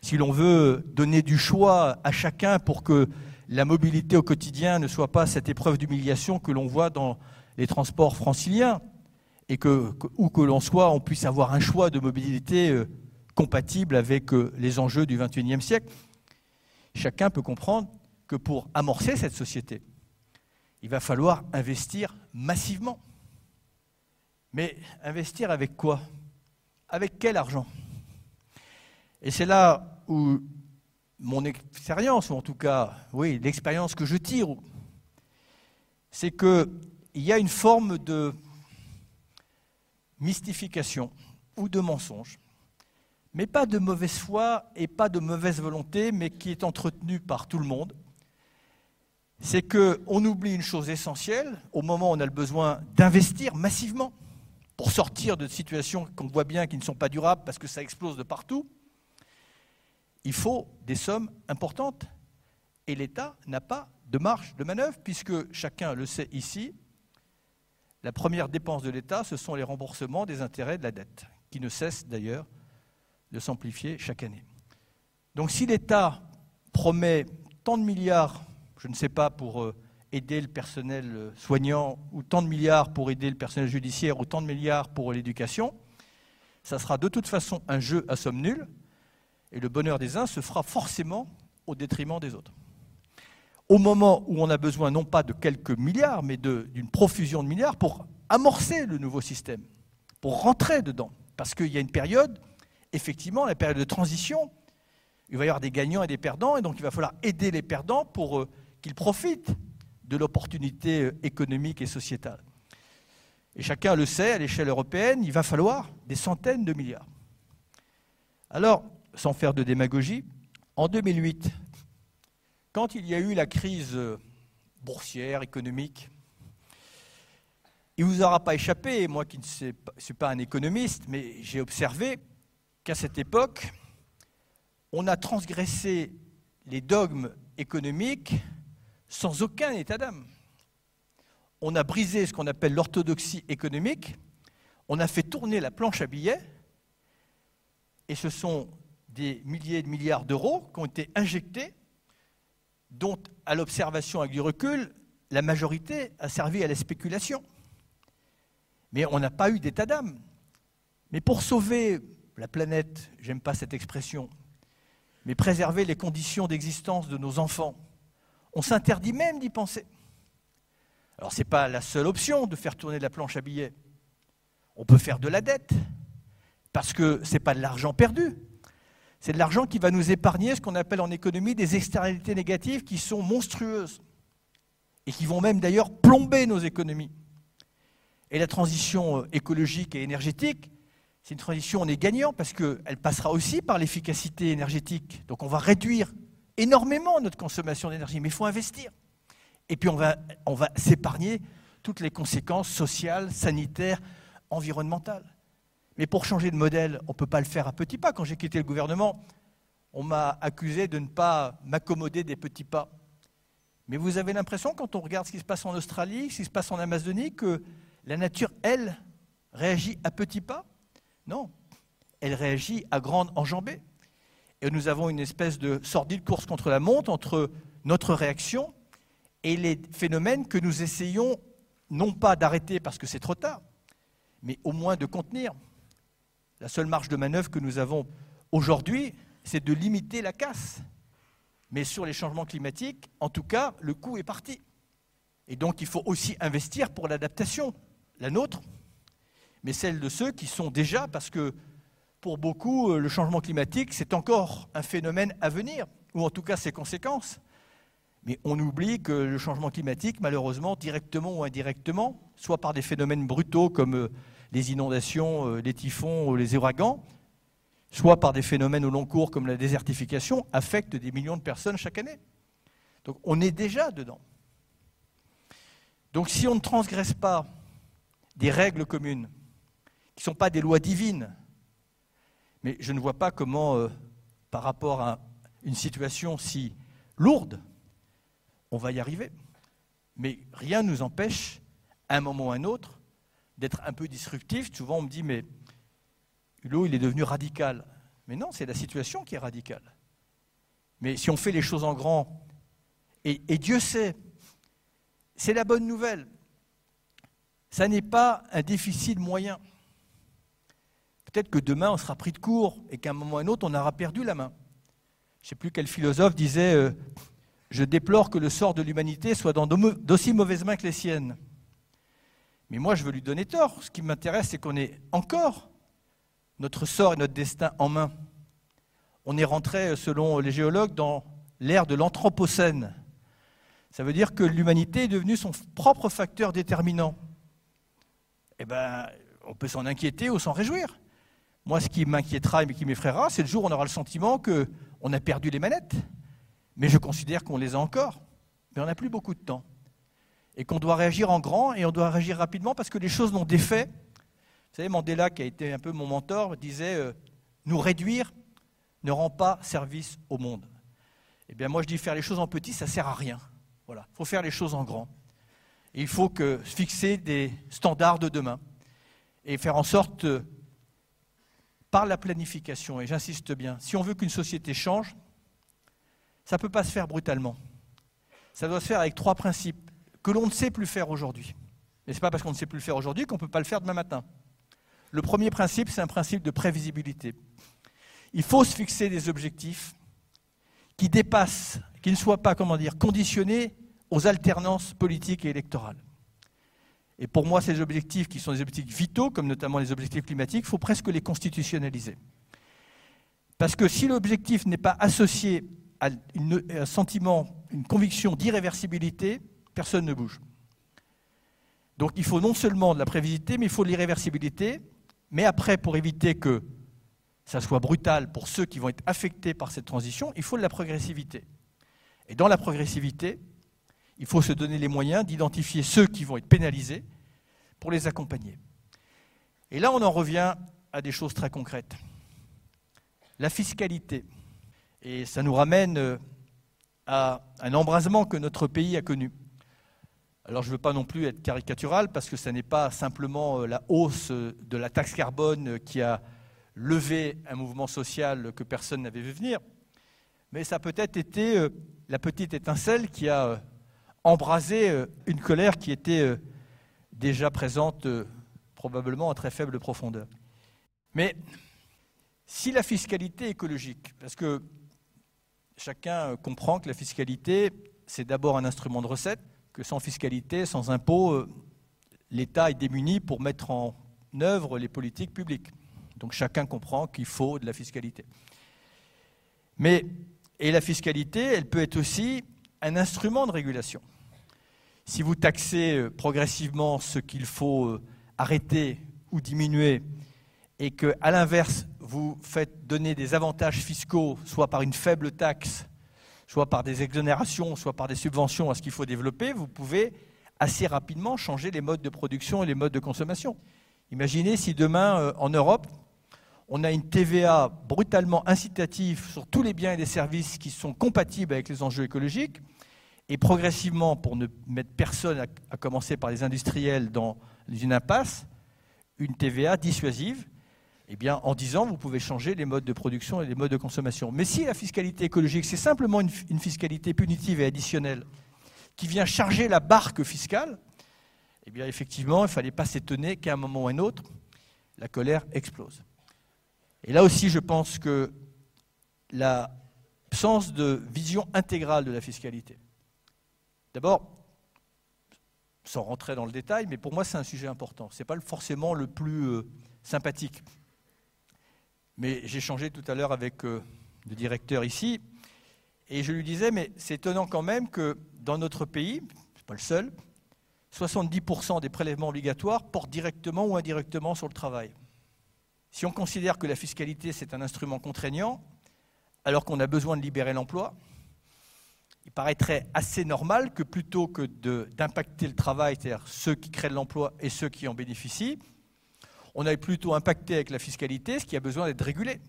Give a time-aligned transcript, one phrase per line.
[0.00, 3.08] Si l'on veut donner du choix à chacun pour que
[3.48, 7.18] la mobilité au quotidien ne soit pas cette épreuve d'humiliation que l'on voit dans
[7.58, 8.80] les transports franciliens,
[9.48, 12.88] et que, où que l'on soit, on puisse avoir un choix de mobilité euh,
[13.34, 15.92] compatible avec euh, les enjeux du XXIe siècle.
[16.94, 17.88] Chacun peut comprendre
[18.28, 19.82] que pour amorcer cette société,
[20.82, 23.00] il va falloir investir massivement.
[24.52, 26.00] Mais investir avec quoi?
[26.88, 27.66] Avec quel argent?
[29.22, 30.40] Et c'est là où
[31.18, 34.48] mon expérience, ou en tout cas, oui, l'expérience que je tire,
[36.10, 36.68] c'est qu'il
[37.14, 38.34] y a une forme de
[40.18, 41.10] mystification
[41.56, 42.40] ou de mensonge,
[43.34, 47.46] mais pas de mauvaise foi et pas de mauvaise volonté, mais qui est entretenue par
[47.46, 47.94] tout le monde.
[49.40, 54.12] C'est qu'on oublie une chose essentielle au moment où on a le besoin d'investir massivement
[54.80, 57.82] pour sortir de situations qu'on voit bien qui ne sont pas durables parce que ça
[57.82, 58.66] explose de partout
[60.24, 62.06] il faut des sommes importantes.
[62.86, 66.74] Et l'État n'a pas de marge de manœuvre, puisque chacun le sait ici,
[68.02, 71.60] la première dépense de l'État, ce sont les remboursements des intérêts de la dette, qui
[71.60, 72.46] ne cessent d'ailleurs
[73.32, 74.46] de s'amplifier chaque année.
[75.34, 76.22] Donc si l'État
[76.72, 77.26] promet
[77.64, 78.42] tant de milliards,
[78.78, 79.74] je ne sais pas, pour euh,
[80.12, 84.24] aider le personnel euh, soignant, ou tant de milliards pour aider le personnel judiciaire, ou
[84.24, 85.74] tant de milliards pour l'éducation,
[86.62, 88.66] ça sera de toute façon un jeu à somme nulle,
[89.52, 91.28] et le bonheur des uns se fera forcément
[91.66, 92.52] au détriment des autres.
[93.68, 97.48] Au moment où on a besoin non pas de quelques milliards, mais d'une profusion de
[97.48, 99.62] milliards pour amorcer le nouveau système,
[100.20, 101.12] pour rentrer dedans.
[101.36, 102.40] Parce qu'il y a une période,
[102.92, 104.50] effectivement, la période de transition,
[105.28, 107.50] il va y avoir des gagnants et des perdants, et donc il va falloir aider
[107.52, 108.48] les perdants pour euh,
[108.82, 109.50] qu'ils profitent
[110.10, 112.42] de l'opportunité euh, économique et sociétale.
[113.56, 117.06] Et chacun le sait, à l'échelle européenne, il va falloir des centaines de milliards.
[118.50, 120.24] Alors, sans faire de démagogie,
[120.76, 121.50] en 2008,
[122.72, 123.98] quand il y a eu la crise
[124.82, 126.10] boursière, économique,
[127.96, 131.60] il ne vous aura pas échappé, moi qui ne suis pas un économiste, mais j'ai
[131.60, 132.18] observé
[132.82, 133.72] qu'à cette époque,
[134.92, 136.12] on a transgressé
[136.66, 138.34] les dogmes économiques
[139.10, 140.24] sans aucun état d'âme.
[141.60, 144.16] On a brisé ce qu'on appelle l'orthodoxie économique,
[144.88, 146.40] on a fait tourner la planche à billets,
[148.08, 148.70] et ce sont
[149.08, 151.74] des milliers de milliards d'euros qui ont été injectés,
[152.90, 154.94] dont, à l'observation avec du recul,
[155.30, 157.42] la majorité a servi à la spéculation.
[158.92, 160.20] Mais on n'a pas eu d'état d'âme.
[161.12, 162.00] Mais pour sauver
[162.36, 164.30] la planète, j'aime pas cette expression,
[165.24, 167.76] mais préserver les conditions d'existence de nos enfants,
[168.52, 169.86] on s'interdit même d'y penser.
[171.18, 173.72] Alors ce n'est pas la seule option de faire tourner la planche à billets.
[174.76, 175.72] On peut faire de la dette,
[176.72, 178.38] parce que ce n'est pas de l'argent perdu,
[179.20, 182.84] c'est de l'argent qui va nous épargner ce qu'on appelle en économie des externalités négatives
[182.84, 184.00] qui sont monstrueuses
[185.06, 187.10] et qui vont même d'ailleurs plomber nos économies.
[188.30, 190.70] Et la transition euh, écologique et énergétique,
[191.22, 195.22] c'est une transition, on est gagnant parce qu'elle passera aussi par l'efficacité énergétique.
[195.26, 196.12] Donc on va réduire
[196.60, 198.90] énormément notre consommation d'énergie, mais il faut investir.
[199.68, 201.40] Et puis on va, on va s'épargner
[201.82, 204.00] toutes les conséquences sociales, sanitaires,
[204.50, 205.24] environnementales.
[205.96, 208.12] Mais pour changer de modèle, on ne peut pas le faire à petits pas.
[208.12, 209.24] Quand j'ai quitté le gouvernement,
[209.92, 212.88] on m'a accusé de ne pas m'accommoder des petits pas.
[213.88, 216.44] Mais vous avez l'impression, quand on regarde ce qui se passe en Australie, ce qui
[216.44, 217.62] se passe en Amazonie, que
[218.04, 219.02] la nature, elle,
[219.52, 220.64] réagit à petits pas?
[221.26, 221.50] Non,
[222.20, 223.80] elle réagit à grande enjambée.
[224.62, 227.50] Nous avons une espèce de sordide course contre la montre entre
[227.84, 228.74] notre réaction
[229.42, 231.38] et les phénomènes que nous essayons
[231.88, 233.62] non pas d'arrêter parce que c'est trop tard,
[234.42, 235.52] mais au moins de contenir.
[236.60, 238.06] La seule marge de manœuvre que nous avons
[238.52, 240.80] aujourd'hui, c'est de limiter la casse.
[241.70, 244.60] Mais sur les changements climatiques, en tout cas, le coup est parti.
[245.48, 247.72] Et donc il faut aussi investir pour l'adaptation,
[248.18, 248.60] la nôtre,
[249.62, 251.54] mais celle de ceux qui sont déjà, parce que
[252.20, 256.56] pour beaucoup, le changement climatique, c'est encore un phénomène à venir, ou en tout cas
[256.56, 257.40] ses conséquences.
[258.24, 263.26] Mais on oublie que le changement climatique, malheureusement, directement ou indirectement, soit par des phénomènes
[263.26, 264.08] brutaux comme euh,
[264.52, 267.02] les inondations, euh, les typhons ou les ouragans,
[267.90, 271.78] soit par des phénomènes au long cours comme la désertification, affectent des millions de personnes
[271.78, 272.18] chaque année.
[273.04, 274.20] Donc on est déjà dedans.
[276.12, 277.46] Donc si on ne transgresse pas
[278.36, 279.30] des règles communes,
[280.14, 281.34] qui ne sont pas des lois divines,
[282.62, 283.88] mais je ne vois pas comment, euh,
[284.50, 285.20] par rapport à
[285.62, 286.74] une situation si
[287.16, 287.62] lourde,
[288.70, 289.30] on va y arriver.
[290.16, 291.60] Mais rien ne nous empêche,
[292.08, 293.00] à un moment ou à un autre,
[293.58, 294.70] d'être un peu disruptif.
[294.74, 295.44] Souvent, on me dit, mais
[296.64, 297.84] Hulot, il est devenu radical.
[298.26, 299.94] Mais non, c'est la situation qui est radicale.
[301.00, 302.46] Mais si on fait les choses en grand,
[303.24, 304.16] et, et Dieu sait,
[305.36, 306.28] c'est la bonne nouvelle,
[307.70, 309.58] ça n'est pas un déficit moyen.
[311.24, 313.46] Peut-être que demain, on sera pris de court et qu'à un moment ou à un
[313.46, 314.52] autre, on aura perdu la main.
[315.42, 316.90] Je ne sais plus quel philosophe disait euh,
[317.70, 321.36] Je déplore que le sort de l'humanité soit dans d'aussi mauvaises mains que les siennes.
[322.68, 323.82] Mais moi, je veux lui donner tort.
[323.82, 325.70] Ce qui m'intéresse, c'est qu'on ait encore
[326.58, 328.12] notre sort et notre destin en main.
[329.24, 331.24] On est rentré, selon les géologues, dans
[331.58, 332.94] l'ère de l'Anthropocène.
[333.90, 337.16] Ça veut dire que l'humanité est devenue son propre facteur déterminant.
[338.58, 339.08] Eh bien,
[339.44, 340.99] on peut s'en inquiéter ou s'en réjouir.
[341.66, 344.38] Moi, ce qui m'inquiétera et qui m'effraiera, c'est le jour où on aura le sentiment
[344.38, 345.94] qu'on a perdu les manettes.
[346.76, 348.22] Mais je considère qu'on les a encore.
[348.74, 349.64] Mais on n'a plus beaucoup de temps.
[350.56, 353.32] Et qu'on doit réagir en grand et on doit réagir rapidement parce que les choses
[353.32, 353.86] n'ont d'effet.
[353.86, 357.12] Vous savez, Mandela, qui a été un peu mon mentor, disait euh,
[357.66, 358.32] Nous réduire
[359.02, 360.66] ne rend pas service au monde.
[361.48, 363.38] Eh bien, moi, je dis faire les choses en petit, ça ne sert à rien.
[363.86, 364.06] Voilà.
[364.12, 365.08] Il faut faire les choses en grand.
[365.94, 368.60] Et il faut que, fixer des standards de demain
[369.44, 370.26] et faire en sorte
[371.90, 375.16] par la planification, et j'insiste bien, si on veut qu'une société change,
[376.44, 377.56] ça ne peut pas se faire brutalement.
[378.52, 379.90] Ça doit se faire avec trois principes
[380.22, 381.54] que l'on ne sait plus faire aujourd'hui.
[382.06, 383.48] Mais ce n'est pas parce qu'on ne sait plus le faire aujourd'hui qu'on ne peut
[383.48, 384.24] pas le faire demain matin.
[385.10, 387.34] Le premier principe, c'est un principe de prévisibilité.
[388.32, 389.94] Il faut se fixer des objectifs
[390.96, 393.76] qui dépassent, qui ne soient pas, comment dire, conditionnés
[394.10, 395.96] aux alternances politiques et électorales.
[397.20, 400.64] Et pour moi, ces objectifs, qui sont des objectifs vitaux, comme notamment les objectifs climatiques,
[400.64, 402.16] il faut presque les constitutionnaliser.
[403.58, 405.68] Parce que si l'objectif n'est pas associé
[406.00, 406.08] à
[406.70, 409.42] un sentiment, une conviction d'irréversibilité,
[409.74, 410.40] personne ne bouge.
[411.98, 414.80] Donc il faut non seulement de la prévisibilité, mais il faut de l'irréversibilité.
[415.30, 416.62] Mais après, pour éviter que
[417.44, 420.62] ça soit brutal pour ceux qui vont être affectés par cette transition, il faut de
[420.62, 421.44] la progressivité.
[422.28, 423.38] Et dans la progressivité,
[424.20, 427.02] il faut se donner les moyens d'identifier ceux qui vont être pénalisés
[427.80, 428.58] pour les accompagner.
[429.70, 430.54] Et là, on en revient
[430.92, 431.94] à des choses très concrètes.
[433.38, 434.26] La fiscalité.
[435.00, 436.18] Et ça nous ramène euh,
[437.06, 439.32] à un embrasement que notre pays a connu.
[440.44, 443.62] Alors je ne veux pas non plus être caricatural parce que ce n'est pas simplement
[443.62, 446.20] euh, la hausse euh, de la taxe carbone qui a
[446.74, 449.60] levé un mouvement social que personne n'avait vu venir,
[450.52, 451.68] mais ça a peut-être été
[452.08, 453.62] la petite étincelle qui a
[454.24, 456.36] embraser euh, une colère qui était euh,
[457.12, 458.24] déjà présente euh,
[458.74, 460.26] probablement à très faible profondeur.
[461.14, 461.36] Mais
[462.46, 464.62] si la fiscalité écologique, parce que
[465.76, 467.70] chacun comprend que la fiscalité,
[468.06, 469.40] c'est d'abord un instrument de recette,
[469.72, 471.46] que sans fiscalité, sans impôt,
[472.30, 473.96] l'État est démuni pour mettre en
[474.40, 475.68] œuvre les politiques publiques.
[476.16, 478.24] Donc chacun comprend qu'il faut de la fiscalité.
[479.78, 480.04] Mais,
[480.58, 482.42] et la fiscalité, elle peut être aussi
[482.82, 484.02] un instrument de régulation.
[485.10, 488.00] Si vous taxez euh, progressivement ce qu'il faut euh,
[488.38, 489.00] arrêter
[489.32, 490.04] ou diminuer,
[490.78, 495.88] et que, à l'inverse, vous faites donner des avantages fiscaux, soit par une faible taxe,
[496.46, 500.12] soit par des exonérations, soit par des subventions à ce qu'il faut développer, vous pouvez
[500.60, 503.56] assez rapidement changer les modes de production et les modes de consommation.
[504.12, 505.88] Imaginez si demain, euh, en Europe,
[506.68, 510.94] on a une TVA brutalement incitative sur tous les biens et les services qui sont
[510.94, 512.60] compatibles avec les enjeux écologiques,
[513.30, 517.38] et progressivement, pour ne mettre personne, à, commencer par les industriels, dans
[517.68, 518.44] une impasse,
[519.18, 520.46] une TVA dissuasive,
[521.08, 523.70] eh bien, en 10 ans, vous pouvez changer les modes de production et les modes
[523.70, 524.32] de consommation.
[524.32, 528.24] Mais si la fiscalité écologique, c'est simplement une, fiscalité punitive et additionnelle
[528.96, 530.76] qui vient charger la barque fiscale,
[531.66, 534.24] eh bien, effectivement, il ne fallait pas s'étonner qu'à un moment ou à un autre,
[534.98, 536.02] la colère explose.
[537.04, 538.32] Et là aussi, je pense que
[539.30, 542.76] l'absence de vision intégrale de la fiscalité,
[543.92, 544.30] D'abord,
[545.84, 548.08] sans rentrer dans le détail, mais pour moi c'est un sujet important.
[548.10, 549.66] Ce n'est pas forcément le plus euh,
[550.02, 550.62] sympathique.
[552.16, 553.82] Mais j'ai changé tout à l'heure avec euh,
[554.28, 555.20] le directeur ici,
[556.08, 559.22] et je lui disais, mais c'est étonnant quand même que dans notre pays,
[559.54, 560.12] ce n'est pas le seul,
[560.92, 564.90] 70% des prélèvements obligatoires portent directement ou indirectement sur le travail.
[565.90, 568.62] Si on considère que la fiscalité c'est un instrument contraignant,
[569.44, 570.94] alors qu'on a besoin de libérer l'emploi,
[572.26, 577.32] il paraîtrait assez normal que plutôt que d'impacter le travail, c'est-à-dire ceux qui créent l'emploi
[577.40, 578.58] et ceux qui en bénéficient,
[579.54, 582.40] on aille plutôt impacter avec la fiscalité ce qui a besoin d'être régulé.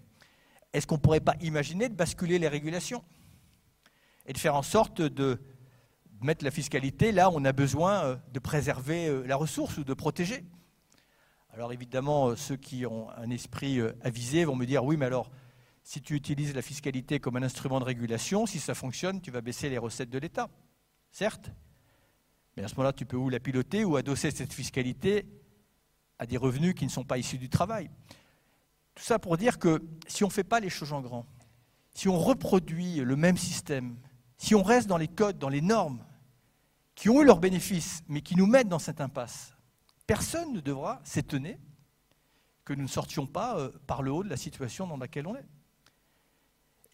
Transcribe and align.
Est-ce 0.73 0.87
qu'on 0.87 0.95
ne 0.95 1.01
pourrait 1.01 1.19
pas 1.19 1.35
imaginer 1.41 1.89
de 1.89 1.95
basculer 1.95 2.39
les 2.39 2.47
régulations 2.47 3.03
et 4.25 4.33
de 4.33 4.37
faire 4.37 4.55
en 4.55 4.61
sorte 4.61 5.01
de 5.01 5.41
mettre 6.21 6.45
la 6.45 6.51
fiscalité 6.51 7.11
là 7.11 7.29
où 7.29 7.33
on 7.35 7.45
a 7.45 7.51
besoin 7.51 8.03
euh, 8.03 8.15
de 8.31 8.39
préserver 8.39 9.07
euh, 9.07 9.23
la 9.25 9.35
ressource 9.35 9.77
ou 9.77 9.83
de 9.83 9.93
protéger? 9.93 10.45
Alors 11.49 11.73
évidemment, 11.73 12.29
euh, 12.29 12.35
ceux 12.35 12.55
qui 12.55 12.85
ont 12.85 13.09
un 13.17 13.29
esprit 13.31 13.79
avisé 14.01 14.45
vont 14.45 14.55
me 14.55 14.65
dire 14.65 14.83
oui, 14.83 14.97
mais 14.97 15.07
alors 15.07 15.31
si 15.83 16.01
tu 16.01 16.15
utilises 16.15 16.53
la 16.53 16.61
fiscalité 16.61 17.19
comme 17.19 17.37
un 17.37 17.43
instrument 17.43 17.79
de 17.79 17.85
régulation, 17.85 18.45
si 18.45 18.59
ça 18.59 18.73
fonctionne, 18.73 19.21
tu 19.21 19.31
vas 19.31 19.41
baisser 19.41 19.69
les 19.69 19.77
recettes 19.77 20.09
de 20.09 20.19
l'État. 20.19 20.49
Certes, 21.11 21.51
mais 22.55 22.63
à 22.63 22.67
ce 22.67 22.75
moment-là, 22.75 22.93
tu 22.93 23.05
peux 23.05 23.17
ou 23.17 23.29
la 23.29 23.39
piloter 23.39 23.83
ou 23.83 23.95
adosser 23.95 24.31
cette 24.31 24.53
fiscalité 24.53 25.25
à 26.19 26.25
des 26.25 26.37
revenus 26.37 26.75
qui 26.75 26.85
ne 26.85 26.89
sont 26.89 27.03
pas 27.03 27.17
issus 27.17 27.37
du 27.37 27.49
travail. 27.49 27.89
Tout 28.95 29.03
ça 29.03 29.19
pour 29.19 29.37
dire 29.37 29.57
que 29.57 29.81
si 30.07 30.23
on 30.23 30.27
ne 30.27 30.33
fait 30.33 30.43
pas 30.43 30.59
les 30.59 30.69
choses 30.69 30.93
en 30.93 31.01
grand, 31.01 31.25
si 31.93 32.07
on 32.07 32.17
reproduit 32.17 32.97
le 32.97 33.15
même 33.15 33.37
système, 33.37 33.97
si 34.37 34.53
on 34.55 34.63
reste 34.63 34.87
dans 34.87 34.97
les 34.97 35.07
codes, 35.07 35.39
dans 35.39 35.49
les 35.49 35.61
normes, 35.61 36.05
qui 36.95 37.09
ont 37.09 37.21
eu 37.21 37.25
leurs 37.25 37.39
bénéfices, 37.39 38.03
mais 38.07 38.21
qui 38.21 38.35
nous 38.35 38.45
mettent 38.45 38.67
dans 38.67 38.79
cette 38.79 39.01
impasse, 39.01 39.55
personne 40.05 40.53
ne 40.53 40.59
devra 40.59 41.01
s'étonner 41.03 41.57
que 42.65 42.73
nous 42.73 42.83
ne 42.83 42.87
sortions 42.87 43.25
pas 43.25 43.57
euh, 43.57 43.71
par 43.87 44.03
le 44.03 44.11
haut 44.11 44.23
de 44.23 44.29
la 44.29 44.37
situation 44.37 44.85
dans 44.85 44.97
laquelle 44.97 45.25
on 45.25 45.35
est. 45.35 45.45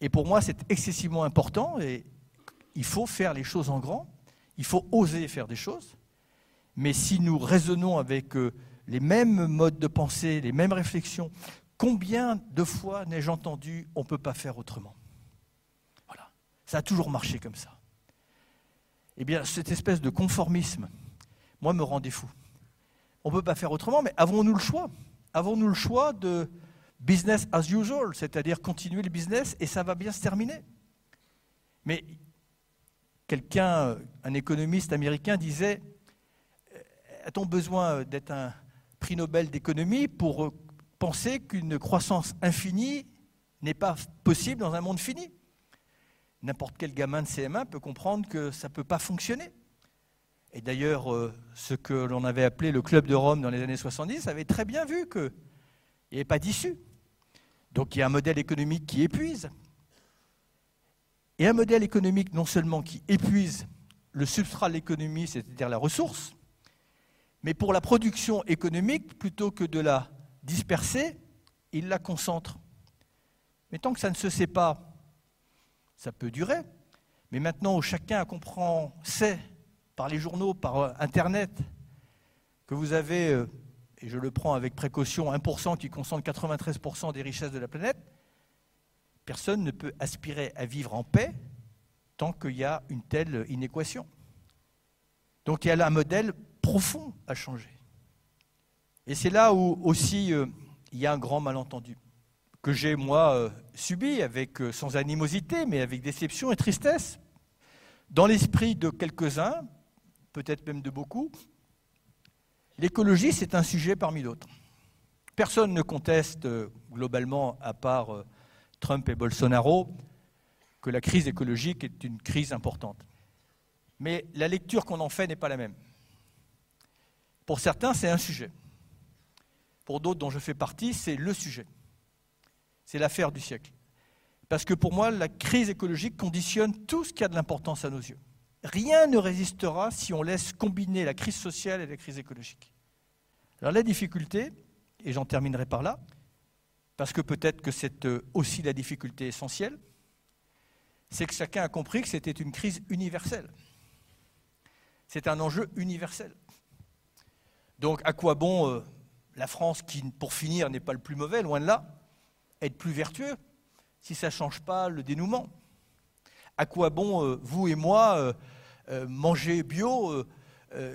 Et 0.00 0.08
pour 0.08 0.26
moi, 0.26 0.40
c'est 0.40 0.70
excessivement 0.70 1.24
important 1.24 1.78
et 1.80 2.04
il 2.74 2.84
faut 2.84 3.06
faire 3.06 3.34
les 3.34 3.44
choses 3.44 3.70
en 3.70 3.80
grand, 3.80 4.06
il 4.56 4.64
faut 4.64 4.86
oser 4.92 5.26
faire 5.28 5.48
des 5.48 5.56
choses. 5.56 5.96
Mais 6.76 6.92
si 6.92 7.18
nous 7.18 7.38
raisonnons 7.38 7.98
avec 7.98 8.36
euh, 8.36 8.52
les 8.86 9.00
mêmes 9.00 9.46
modes 9.46 9.78
de 9.78 9.88
pensée, 9.88 10.40
les 10.40 10.52
mêmes 10.52 10.72
réflexions, 10.72 11.30
combien 11.76 12.40
de 12.52 12.64
fois 12.64 13.04
n'ai-je 13.06 13.30
entendu 13.30 13.88
on 13.96 14.00
ne 14.00 14.06
peut 14.06 14.18
pas 14.18 14.34
faire 14.34 14.58
autrement? 14.58 14.94
Voilà. 16.06 16.30
Ça 16.66 16.78
a 16.78 16.82
toujours 16.82 17.10
marché 17.10 17.40
comme 17.40 17.56
ça. 17.56 17.70
Eh 19.16 19.24
bien, 19.24 19.44
cette 19.44 19.72
espèce 19.72 20.00
de 20.00 20.10
conformisme, 20.10 20.88
moi, 21.60 21.72
me 21.72 21.82
rend 21.82 22.00
fou. 22.10 22.30
On 23.24 23.30
ne 23.30 23.34
peut 23.34 23.42
pas 23.42 23.56
faire 23.56 23.72
autrement, 23.72 24.00
mais 24.00 24.14
avons-nous 24.16 24.54
le 24.54 24.60
choix? 24.60 24.88
Avons-nous 25.34 25.68
le 25.68 25.74
choix 25.74 26.12
de 26.12 26.48
business 26.98 27.46
as 27.52 27.70
usual, 27.70 28.14
c'est-à-dire 28.14 28.60
continuer 28.60 29.02
le 29.02 29.10
business 29.10 29.56
et 29.60 29.66
ça 29.66 29.82
va 29.82 29.94
bien 29.94 30.12
se 30.12 30.20
terminer. 30.20 30.62
Mais 31.84 32.04
quelqu'un, 33.26 33.98
un 34.24 34.34
économiste 34.34 34.92
américain 34.92 35.36
disait, 35.36 35.80
a-t-on 37.24 37.46
besoin 37.46 38.04
d'être 38.04 38.30
un 38.30 38.52
prix 38.98 39.16
Nobel 39.16 39.50
d'économie 39.50 40.08
pour 40.08 40.52
penser 40.98 41.40
qu'une 41.40 41.78
croissance 41.78 42.34
infinie 42.42 43.06
n'est 43.62 43.74
pas 43.74 43.96
possible 44.24 44.60
dans 44.60 44.74
un 44.74 44.80
monde 44.80 44.98
fini? 44.98 45.32
N'importe 46.42 46.76
quel 46.78 46.94
gamin 46.94 47.22
de 47.22 47.26
CM1 47.26 47.66
peut 47.66 47.80
comprendre 47.80 48.28
que 48.28 48.50
ça 48.50 48.68
ne 48.68 48.72
peut 48.72 48.84
pas 48.84 48.98
fonctionner. 48.98 49.52
Et 50.52 50.60
d'ailleurs, 50.60 51.12
euh, 51.12 51.34
ce 51.54 51.74
que 51.74 51.92
l'on 51.92 52.24
avait 52.24 52.44
appelé 52.44 52.72
le 52.72 52.80
Club 52.80 53.06
de 53.06 53.14
Rome 53.14 53.42
dans 53.42 53.50
les 53.50 53.60
années 53.60 53.76
70 53.76 54.28
avait 54.28 54.44
très 54.44 54.64
bien 54.64 54.84
vu 54.84 55.08
qu'il 55.08 55.32
n'y 56.12 56.18
avait 56.18 56.24
pas 56.24 56.38
d'issue. 56.38 56.78
Donc 57.72 57.94
il 57.94 58.00
y 58.00 58.02
a 58.02 58.06
un 58.06 58.10
modèle 58.10 58.38
économique 58.38 58.86
qui 58.86 59.02
épuise. 59.02 59.50
Et 61.38 61.46
un 61.46 61.52
modèle 61.52 61.82
économique 61.82 62.34
non 62.34 62.44
seulement 62.44 62.82
qui 62.82 63.02
épuise 63.08 63.66
le 64.12 64.26
substrat 64.26 64.68
de 64.68 64.74
l'économie, 64.74 65.28
c'est-à-dire 65.28 65.68
la 65.68 65.76
ressource, 65.76 66.34
mais 67.42 67.54
pour 67.54 67.72
la 67.72 67.80
production 67.80 68.42
économique, 68.44 69.18
plutôt 69.18 69.50
que 69.50 69.64
de 69.64 69.78
la 69.78 70.10
disperser, 70.42 71.16
il 71.72 71.88
la 71.88 71.98
concentre. 71.98 72.58
Mais 73.70 73.78
tant 73.78 73.92
que 73.92 74.00
ça 74.00 74.10
ne 74.10 74.16
se 74.16 74.28
sait 74.28 74.46
pas, 74.46 74.92
ça 75.96 76.10
peut 76.10 76.30
durer. 76.30 76.62
Mais 77.30 77.38
maintenant 77.38 77.76
où 77.76 77.82
chacun 77.82 78.24
comprend, 78.24 78.96
sait, 79.04 79.38
par 79.94 80.08
les 80.08 80.18
journaux, 80.18 80.54
par 80.54 81.00
Internet, 81.00 81.50
que 82.66 82.74
vous 82.74 82.92
avez 82.92 83.32
euh, 83.32 83.46
et 84.00 84.08
je 84.08 84.18
le 84.18 84.30
prends 84.30 84.54
avec 84.54 84.74
précaution, 84.74 85.32
1% 85.32 85.76
qui 85.76 85.90
concentre 85.90 86.22
93% 86.30 87.12
des 87.12 87.22
richesses 87.22 87.52
de 87.52 87.58
la 87.58 87.68
planète, 87.68 87.98
personne 89.24 89.62
ne 89.62 89.70
peut 89.70 89.92
aspirer 89.98 90.52
à 90.56 90.66
vivre 90.66 90.94
en 90.94 91.04
paix 91.04 91.34
tant 92.16 92.32
qu'il 92.32 92.56
y 92.56 92.64
a 92.64 92.82
une 92.88 93.02
telle 93.02 93.44
inéquation. 93.48 94.06
Donc 95.44 95.64
il 95.64 95.68
y 95.68 95.70
a 95.70 95.76
là 95.76 95.86
un 95.86 95.90
modèle 95.90 96.32
profond 96.62 97.14
à 97.26 97.34
changer. 97.34 97.70
Et 99.06 99.14
c'est 99.14 99.30
là 99.30 99.54
où 99.54 99.78
aussi 99.82 100.32
euh, 100.32 100.46
il 100.92 100.98
y 100.98 101.06
a 101.06 101.12
un 101.12 101.18
grand 101.18 101.40
malentendu 101.40 101.96
que 102.62 102.72
j'ai 102.72 102.96
moi 102.96 103.34
euh, 103.34 103.50
subi 103.74 104.20
avec 104.20 104.60
euh, 104.60 104.72
sans 104.72 104.96
animosité 104.96 105.64
mais 105.64 105.80
avec 105.80 106.02
déception 106.02 106.52
et 106.52 106.56
tristesse 106.56 107.18
dans 108.10 108.26
l'esprit 108.26 108.74
de 108.74 108.90
quelques-uns, 108.90 109.66
peut-être 110.32 110.66
même 110.66 110.82
de 110.82 110.90
beaucoup, 110.90 111.30
L'écologie, 112.78 113.32
c'est 113.32 113.54
un 113.54 113.62
sujet 113.62 113.96
parmi 113.96 114.22
d'autres. 114.22 114.46
Personne 115.34 115.74
ne 115.74 115.82
conteste 115.82 116.44
euh, 116.46 116.68
globalement, 116.92 117.58
à 117.60 117.74
part 117.74 118.14
euh, 118.14 118.26
Trump 118.80 119.08
et 119.08 119.16
Bolsonaro, 119.16 119.88
que 120.80 120.90
la 120.90 121.00
crise 121.00 121.26
écologique 121.26 121.82
est 121.82 122.04
une 122.04 122.22
crise 122.22 122.52
importante. 122.52 123.04
Mais 123.98 124.26
la 124.34 124.46
lecture 124.46 124.84
qu'on 124.84 125.00
en 125.00 125.08
fait 125.08 125.26
n'est 125.26 125.36
pas 125.36 125.48
la 125.48 125.56
même. 125.56 125.74
Pour 127.46 127.58
certains, 127.58 127.94
c'est 127.94 128.08
un 128.08 128.18
sujet. 128.18 128.50
Pour 129.84 130.00
d'autres 130.00 130.20
dont 130.20 130.30
je 130.30 130.38
fais 130.38 130.54
partie, 130.54 130.94
c'est 130.94 131.16
le 131.16 131.34
sujet. 131.34 131.66
C'est 132.84 132.98
l'affaire 132.98 133.32
du 133.32 133.40
siècle. 133.40 133.72
Parce 134.48 134.64
que 134.64 134.74
pour 134.74 134.92
moi, 134.92 135.10
la 135.10 135.28
crise 135.28 135.68
écologique 135.68 136.16
conditionne 136.16 136.86
tout 136.86 137.04
ce 137.04 137.12
qui 137.12 137.24
a 137.24 137.28
de 137.28 137.34
l'importance 137.34 137.84
à 137.84 137.90
nos 137.90 137.98
yeux. 137.98 138.18
Rien 138.64 139.06
ne 139.06 139.18
résistera 139.18 139.90
si 139.90 140.12
on 140.12 140.22
laisse 140.22 140.52
combiner 140.52 141.04
la 141.04 141.14
crise 141.14 141.36
sociale 141.36 141.80
et 141.80 141.86
la 141.86 141.96
crise 141.96 142.18
écologique. 142.18 142.72
Alors 143.60 143.72
la 143.72 143.82
difficulté, 143.82 144.52
et 145.04 145.12
j'en 145.12 145.24
terminerai 145.24 145.66
par 145.66 145.82
là, 145.82 146.00
parce 146.96 147.12
que 147.12 147.20
peut-être 147.20 147.62
que 147.62 147.70
c'est 147.70 148.04
euh, 148.04 148.22
aussi 148.34 148.62
la 148.62 148.72
difficulté 148.72 149.28
essentielle, 149.28 149.78
c'est 151.10 151.26
que 151.26 151.34
chacun 151.34 151.62
a 151.62 151.68
compris 151.68 152.02
que 152.02 152.08
c'était 152.08 152.32
une 152.32 152.52
crise 152.52 152.82
universelle. 152.88 153.48
C'est 155.06 155.28
un 155.28 155.40
enjeu 155.40 155.70
universel. 155.76 156.34
Donc 157.78 158.00
à 158.04 158.12
quoi 158.12 158.34
bon 158.34 158.68
euh, 158.68 158.84
la 159.36 159.46
France, 159.46 159.82
qui 159.82 160.02
pour 160.02 160.32
finir 160.32 160.68
n'est 160.68 160.80
pas 160.80 160.92
le 160.92 160.98
plus 160.98 161.14
mauvais, 161.14 161.42
loin 161.42 161.60
de 161.60 161.66
là, 161.66 161.86
être 162.60 162.76
plus 162.76 162.92
vertueux 162.92 163.36
si 164.00 164.14
ça 164.14 164.26
ne 164.26 164.32
change 164.32 164.60
pas 164.60 164.88
le 164.88 165.02
dénouement? 165.02 165.48
À 166.58 166.66
quoi 166.66 166.90
bon 166.90 167.24
euh, 167.24 167.40
vous 167.42 167.68
et 167.68 167.74
moi 167.74 168.34
manger 169.06 169.62
bio 169.62 170.24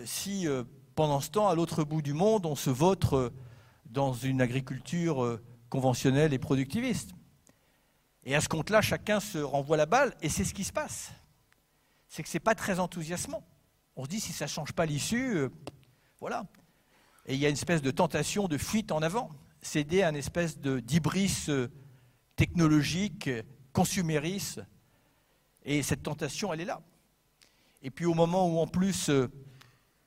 si 0.05 0.47
pendant 0.95 1.22
ce 1.22 1.30
temps, 1.30 1.47
à 1.47 1.55
l'autre 1.55 1.84
bout 1.84 2.01
du 2.01 2.14
monde, 2.14 2.45
on 2.45 2.55
se 2.55 2.70
vautre 2.70 3.34
dans 3.86 4.14
une 4.14 4.41
agriculture 4.41 5.24
euh, 5.24 5.43
conventionnelle 5.70 6.34
et 6.34 6.39
productiviste? 6.39 7.11
Et 8.26 8.36
à 8.36 8.41
ce 8.41 8.47
compte-là, 8.47 8.82
chacun 8.82 9.20
se 9.20 9.38
renvoie 9.39 9.78
la 9.78 9.86
balle, 9.86 10.16
et 10.22 10.30
c'est 10.30 10.43
ce 10.43 10.53
qui 10.53 10.64
se 10.64 10.72
passe. 10.72 11.11
C'est 12.07 12.24
que 12.24 12.30
ce 12.30 12.36
n'est 12.36 12.41
pas 12.41 12.55
très 12.55 12.80
enthousiasmant. 12.80 13.43
On 13.95 14.05
se 14.05 14.09
dit, 14.09 14.20
si 14.20 14.34
ça 14.34 14.45
ne 14.45 14.49
change 14.49 14.74
pas 14.74 14.86
l'issue, 14.86 15.36
euh, 15.36 15.49
voilà. 16.20 16.45
Et 17.26 17.34
il 17.34 17.39
y 17.39 17.45
a 17.45 17.49
une 17.49 17.55
espèce 17.55 17.82
de 17.82 17.91
tentation 17.91 18.47
de 18.47 18.57
fuite 18.57 18.91
en 18.91 19.01
avant, 19.01 19.30
céder 19.61 20.03
à 20.03 20.09
une 20.09 20.16
espèce 20.16 20.59
d'hybris 20.59 21.45
euh, 21.49 21.70
technologique, 22.36 23.30
consumériste. 23.72 24.61
Et 25.64 25.84
cette 25.84 26.03
tentation, 26.03 26.53
elle 26.53 26.61
est 26.61 26.66
là. 26.66 26.82
Et 27.82 27.89
puis 27.89 28.05
au 28.05 28.14
moment 28.14 28.47
où 28.47 28.59
en 28.59 28.68
plus 28.68 29.09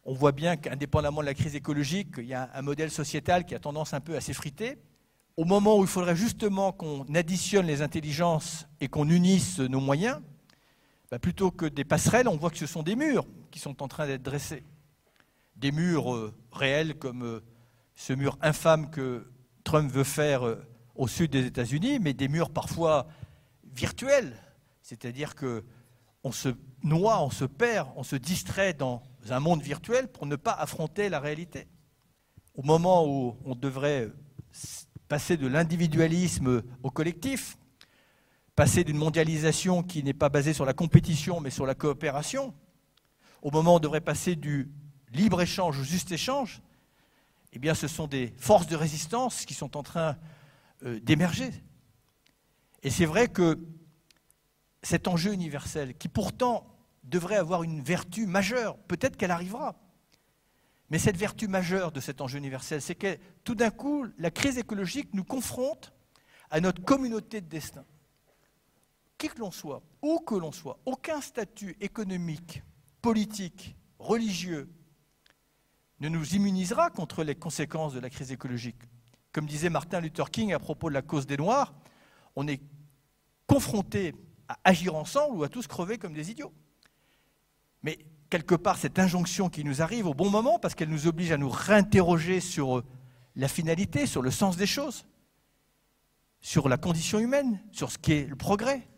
on 0.09 0.15
voit 0.15 0.33
bien 0.33 0.57
qu'indépendamment 0.57 1.21
de 1.21 1.27
la 1.27 1.35
crise 1.35 1.57
écologique, 1.57 2.15
il 2.19 2.27
y 2.27 2.35
a 2.35 2.49
un 2.55 2.63
modèle 2.63 2.93
sociétal 2.93 3.45
qui 3.45 3.57
a 3.57 3.59
tendance 3.59 3.93
un 3.93 4.01
peu 4.01 4.17
à 4.17 4.21
s'effriter. 4.21 4.79
Au 5.37 5.45
moment 5.45 5.79
où 5.79 5.83
il 5.83 5.89
faudrait 5.89 6.15
justement 6.15 6.71
qu'on 6.71 7.03
additionne 7.13 7.67
les 7.67 7.83
intelligences 7.83 8.69
et 8.81 8.87
qu'on 8.87 9.11
unisse 9.11 9.59
nos 9.59 9.81
moyens, 9.81 10.21
bah, 11.11 11.19
plutôt 11.19 11.51
que 11.51 11.67
des 11.67 11.85
passerelles, 11.85 12.29
on 12.29 12.37
voit 12.37 12.51
que 12.51 12.57
ce 12.57 12.67
sont 12.67 12.85
des 12.85 12.95
murs 12.95 13.27
qui 13.51 13.59
sont 13.59 13.83
en 13.83 13.89
train 13.89 14.07
d'être 14.07 14.23
dressés. 14.23 14.63
des 15.57 15.73
murs 15.73 16.15
euh, 16.15 16.33
réels 16.53 16.95
comme 16.95 17.23
euh, 17.25 17.41
ce 17.97 18.13
mur 18.13 18.39
infâme 18.43 18.91
que 18.91 19.27
Trump 19.65 19.91
veut 19.91 20.05
faire 20.05 20.47
euh, 20.47 20.65
au 20.95 21.09
sud 21.09 21.33
des 21.33 21.47
États-Unis, 21.47 21.99
mais 21.99 22.13
des 22.13 22.29
murs 22.29 22.51
parfois 22.51 23.09
virtuels, 23.75 24.37
c'est-à-dire 24.87 25.35
que 25.35 25.65
on 26.23 26.31
se 26.31 26.49
noie, 26.85 27.21
on 27.21 27.31
se 27.31 27.45
perd, 27.45 27.89
on 27.97 28.05
se 28.05 28.15
distrait 28.15 28.73
dans 28.73 29.03
un 29.29 29.41
monde 29.41 29.61
virtuel 29.61 30.07
pour 30.07 30.27
ne 30.27 30.37
pas 30.37 30.53
affronter 30.53 31.09
la 31.09 31.19
réalité. 31.19 31.67
Au 32.55 32.63
moment 32.63 33.05
où 33.05 33.37
on 33.45 33.57
devrait 33.57 34.13
passer 35.09 35.37
de 35.37 35.49
l'individualisme 35.49 36.63
au 36.85 36.91
collectif, 36.93 37.59
passer 38.55 38.85
d'une 38.85 38.97
mondialisation 38.97 39.83
qui 39.83 40.05
n'est 40.05 40.15
pas 40.15 40.29
basée 40.29 40.53
sur 40.53 40.65
la 40.65 40.73
compétition 40.73 41.41
mais 41.41 41.51
sur 41.51 41.67
la 41.67 41.75
coopération, 41.75 42.55
au 43.43 43.51
moment 43.51 43.73
où 43.73 43.77
on 43.79 43.81
devrait 43.81 44.01
passer 44.01 44.37
du 44.37 44.71
libre-échange 45.11 45.81
au 45.81 45.83
juste 45.83 46.13
échange, 46.13 46.63
eh 47.53 47.59
bien 47.59 47.75
ce 47.75 47.89
sont 47.89 48.07
des 48.07 48.35
forces 48.37 48.69
de 48.69 48.77
résistance 48.77 49.47
qui 49.47 49.55
sont 49.55 49.77
en 49.77 49.83
train 49.83 50.17
euh, 50.85 51.01
d'émerger. 51.01 51.51
Et 52.85 52.91
c'est 52.91 53.07
vrai 53.07 53.27
que 53.27 53.59
cet 54.87 55.09
enjeu 55.09 55.33
universel, 55.33 55.97
qui 55.97 56.07
pourtant 56.07 56.65
devrait 57.03 57.35
avoir 57.35 57.65
une 57.65 57.83
vertu 57.83 58.25
majeure, 58.25 58.79
peut-être 58.85 59.17
qu'elle 59.17 59.33
arrivera, 59.33 59.75
mais 60.91 61.01
cette 61.01 61.17
vertu 61.17 61.49
majeure 61.49 61.91
de 61.91 61.99
cet 61.99 62.21
enjeu 62.21 62.39
universel, 62.39 62.81
c'est 62.81 62.95
que 62.95 63.19
tout 63.43 63.57
d'un 63.57 63.71
coup, 63.71 64.07
la 64.17 64.31
crise 64.31 64.59
écologique 64.59 65.13
nous 65.13 65.25
confronte 65.25 65.93
à 66.51 66.61
notre 66.61 66.85
communauté 66.85 67.41
de 67.41 67.49
destin. 67.49 67.85
Qui 69.19 69.27
que 69.27 69.41
l'on 69.41 69.51
soit, 69.51 69.83
où 70.03 70.21
que 70.21 70.37
l'on 70.37 70.53
soit, 70.53 70.79
aucun 70.87 71.21
statut 71.21 71.77
économique, 71.81 72.63
politique, 73.03 73.75
religieux 73.99 74.69
ne 75.99 76.09
nous 76.09 76.37
immunisera 76.37 76.91
contre 76.91 77.25
les 77.25 77.35
conséquences 77.35 77.93
de 77.93 77.99
la 77.99 78.11
crise 78.11 78.31
écologique. 78.31 78.83
Comme 79.33 79.47
disait 79.47 79.71
Martin 79.71 80.01
Luther 80.01 80.31
King 80.31 80.53
à 80.53 80.61
propos 80.61 80.91
de 80.91 80.95
la 80.95 81.03
cause 81.03 81.27
des 81.27 81.37
Noirs, 81.37 81.75
on 82.37 82.47
est 82.47 82.61
confronté 83.49 84.15
à 84.49 84.59
agir 84.65 84.95
ensemble 84.95 85.37
ou 85.37 85.43
à 85.43 85.49
tous 85.49 85.67
crever 85.67 85.99
comme 85.99 86.15
des 86.15 86.31
idiots. 86.31 86.53
Mais 87.83 87.99
quelque 88.31 88.55
part, 88.55 88.79
cette 88.79 88.99
injonction 88.99 89.49
qui 89.49 89.65
nous 89.65 89.83
arrive 89.83 90.07
au 90.07 90.15
bon 90.15 90.31
moment, 90.31 90.59
parce 90.59 90.75
qu'elle 90.75 90.89
nous 90.89 91.07
oblige 91.07 91.33
à 91.33 91.37
nous 91.37 91.51
réinterroger 91.51 92.41
sur 92.41 92.83
la 93.37 93.49
finalité, 93.49 94.07
sur 94.07 94.23
le 94.23 94.31
sens 94.31 94.57
des 94.57 94.67
choses, 94.67 95.07
sur 96.41 96.69
la 96.69 96.77
condition 96.77 97.19
humaine, 97.19 97.61
sur 97.73 97.91
ce 97.91 97.99
qu'est 97.99 98.27
le 98.27 98.37
progrès, 98.37 98.89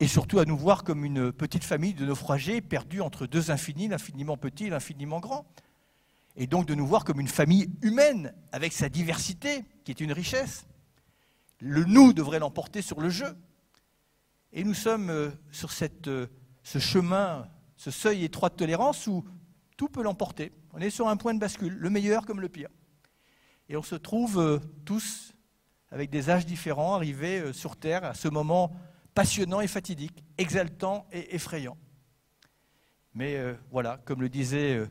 et 0.00 0.08
surtout 0.08 0.38
à 0.38 0.44
nous 0.44 0.56
voir 0.56 0.84
comme 0.84 1.04
une 1.04 1.32
petite 1.32 1.64
famille 1.64 1.94
de 1.94 2.04
naufragés 2.04 2.60
perdus 2.60 3.00
entre 3.00 3.26
deux 3.26 3.50
infinis, 3.50 3.88
l'infiniment 3.88 4.36
petit 4.36 4.66
et 4.66 4.70
l'infiniment 4.70 5.20
grand. 5.20 5.46
Et 6.36 6.46
donc 6.46 6.66
de 6.66 6.74
nous 6.74 6.86
voir 6.86 7.04
comme 7.04 7.20
une 7.20 7.28
famille 7.28 7.70
humaine, 7.80 8.34
avec 8.52 8.72
sa 8.72 8.88
diversité, 8.88 9.64
qui 9.84 9.92
est 9.92 10.00
une 10.00 10.12
richesse. 10.12 10.66
Le 11.60 11.84
nous 11.84 12.12
devrait 12.12 12.40
l'emporter 12.40 12.82
sur 12.82 13.00
le 13.00 13.08
jeu. 13.08 13.36
Et 14.56 14.62
nous 14.62 14.72
sommes 14.72 15.10
euh, 15.10 15.30
sur 15.50 15.72
cette, 15.72 16.06
euh, 16.06 16.28
ce 16.62 16.78
chemin, 16.78 17.48
ce 17.76 17.90
seuil 17.90 18.22
étroit 18.22 18.50
de 18.50 18.54
tolérance 18.54 19.08
où 19.08 19.24
tout 19.76 19.88
peut 19.88 20.02
l'emporter. 20.02 20.52
On 20.72 20.78
est 20.78 20.90
sur 20.90 21.08
un 21.08 21.16
point 21.16 21.34
de 21.34 21.40
bascule, 21.40 21.74
le 21.74 21.90
meilleur 21.90 22.24
comme 22.24 22.40
le 22.40 22.48
pire. 22.48 22.68
Et 23.68 23.76
on 23.76 23.82
se 23.82 23.96
trouve 23.96 24.38
euh, 24.38 24.60
tous, 24.84 25.34
avec 25.90 26.08
des 26.08 26.30
âges 26.30 26.46
différents, 26.46 26.94
arrivés 26.94 27.52
sur 27.52 27.74
Terre 27.74 28.04
à 28.04 28.14
ce 28.14 28.28
moment 28.28 28.72
passionnant 29.12 29.60
et 29.60 29.66
fatidique, 29.66 30.24
exaltant 30.38 31.06
et 31.12 31.34
effrayant. 31.34 31.76
Mais 33.12 33.38
voilà, 33.70 33.98
comme 34.04 34.22
le 34.22 34.28
disait 34.28 34.84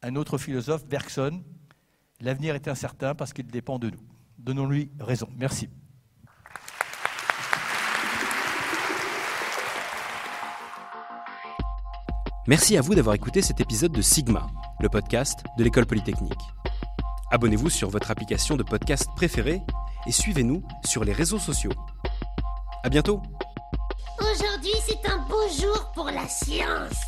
un 0.00 0.16
autre 0.16 0.38
philosophe, 0.38 0.86
Bergson, 0.86 1.44
l'avenir 2.20 2.54
est 2.54 2.68
incertain 2.68 3.14
parce 3.14 3.34
qu'il 3.34 3.46
dépend 3.48 3.78
de 3.78 3.90
nous. 3.90 4.00
Donnons-lui 4.38 4.90
raison. 4.98 5.28
Merci. 5.36 5.68
Merci 12.46 12.76
à 12.76 12.82
vous 12.82 12.94
d'avoir 12.94 13.14
écouté 13.14 13.40
cet 13.40 13.62
épisode 13.62 13.92
de 13.92 14.02
Sigma, 14.02 14.48
le 14.80 14.90
podcast 14.90 15.42
de 15.56 15.64
l'école 15.64 15.86
polytechnique. 15.86 16.38
Abonnez-vous 17.30 17.70
sur 17.70 17.88
votre 17.88 18.10
application 18.10 18.58
de 18.58 18.62
podcast 18.62 19.08
préférée 19.16 19.62
et 20.06 20.12
suivez-nous 20.12 20.62
sur 20.84 21.04
les 21.04 21.14
réseaux 21.14 21.38
sociaux. 21.38 21.72
À 22.82 22.90
bientôt. 22.90 23.22
Aujourd'hui, 24.20 24.74
c'est 24.86 25.08
un 25.08 25.26
beau 25.26 25.48
jour 25.58 25.90
pour 25.94 26.04
la 26.04 26.28
science. 26.28 27.00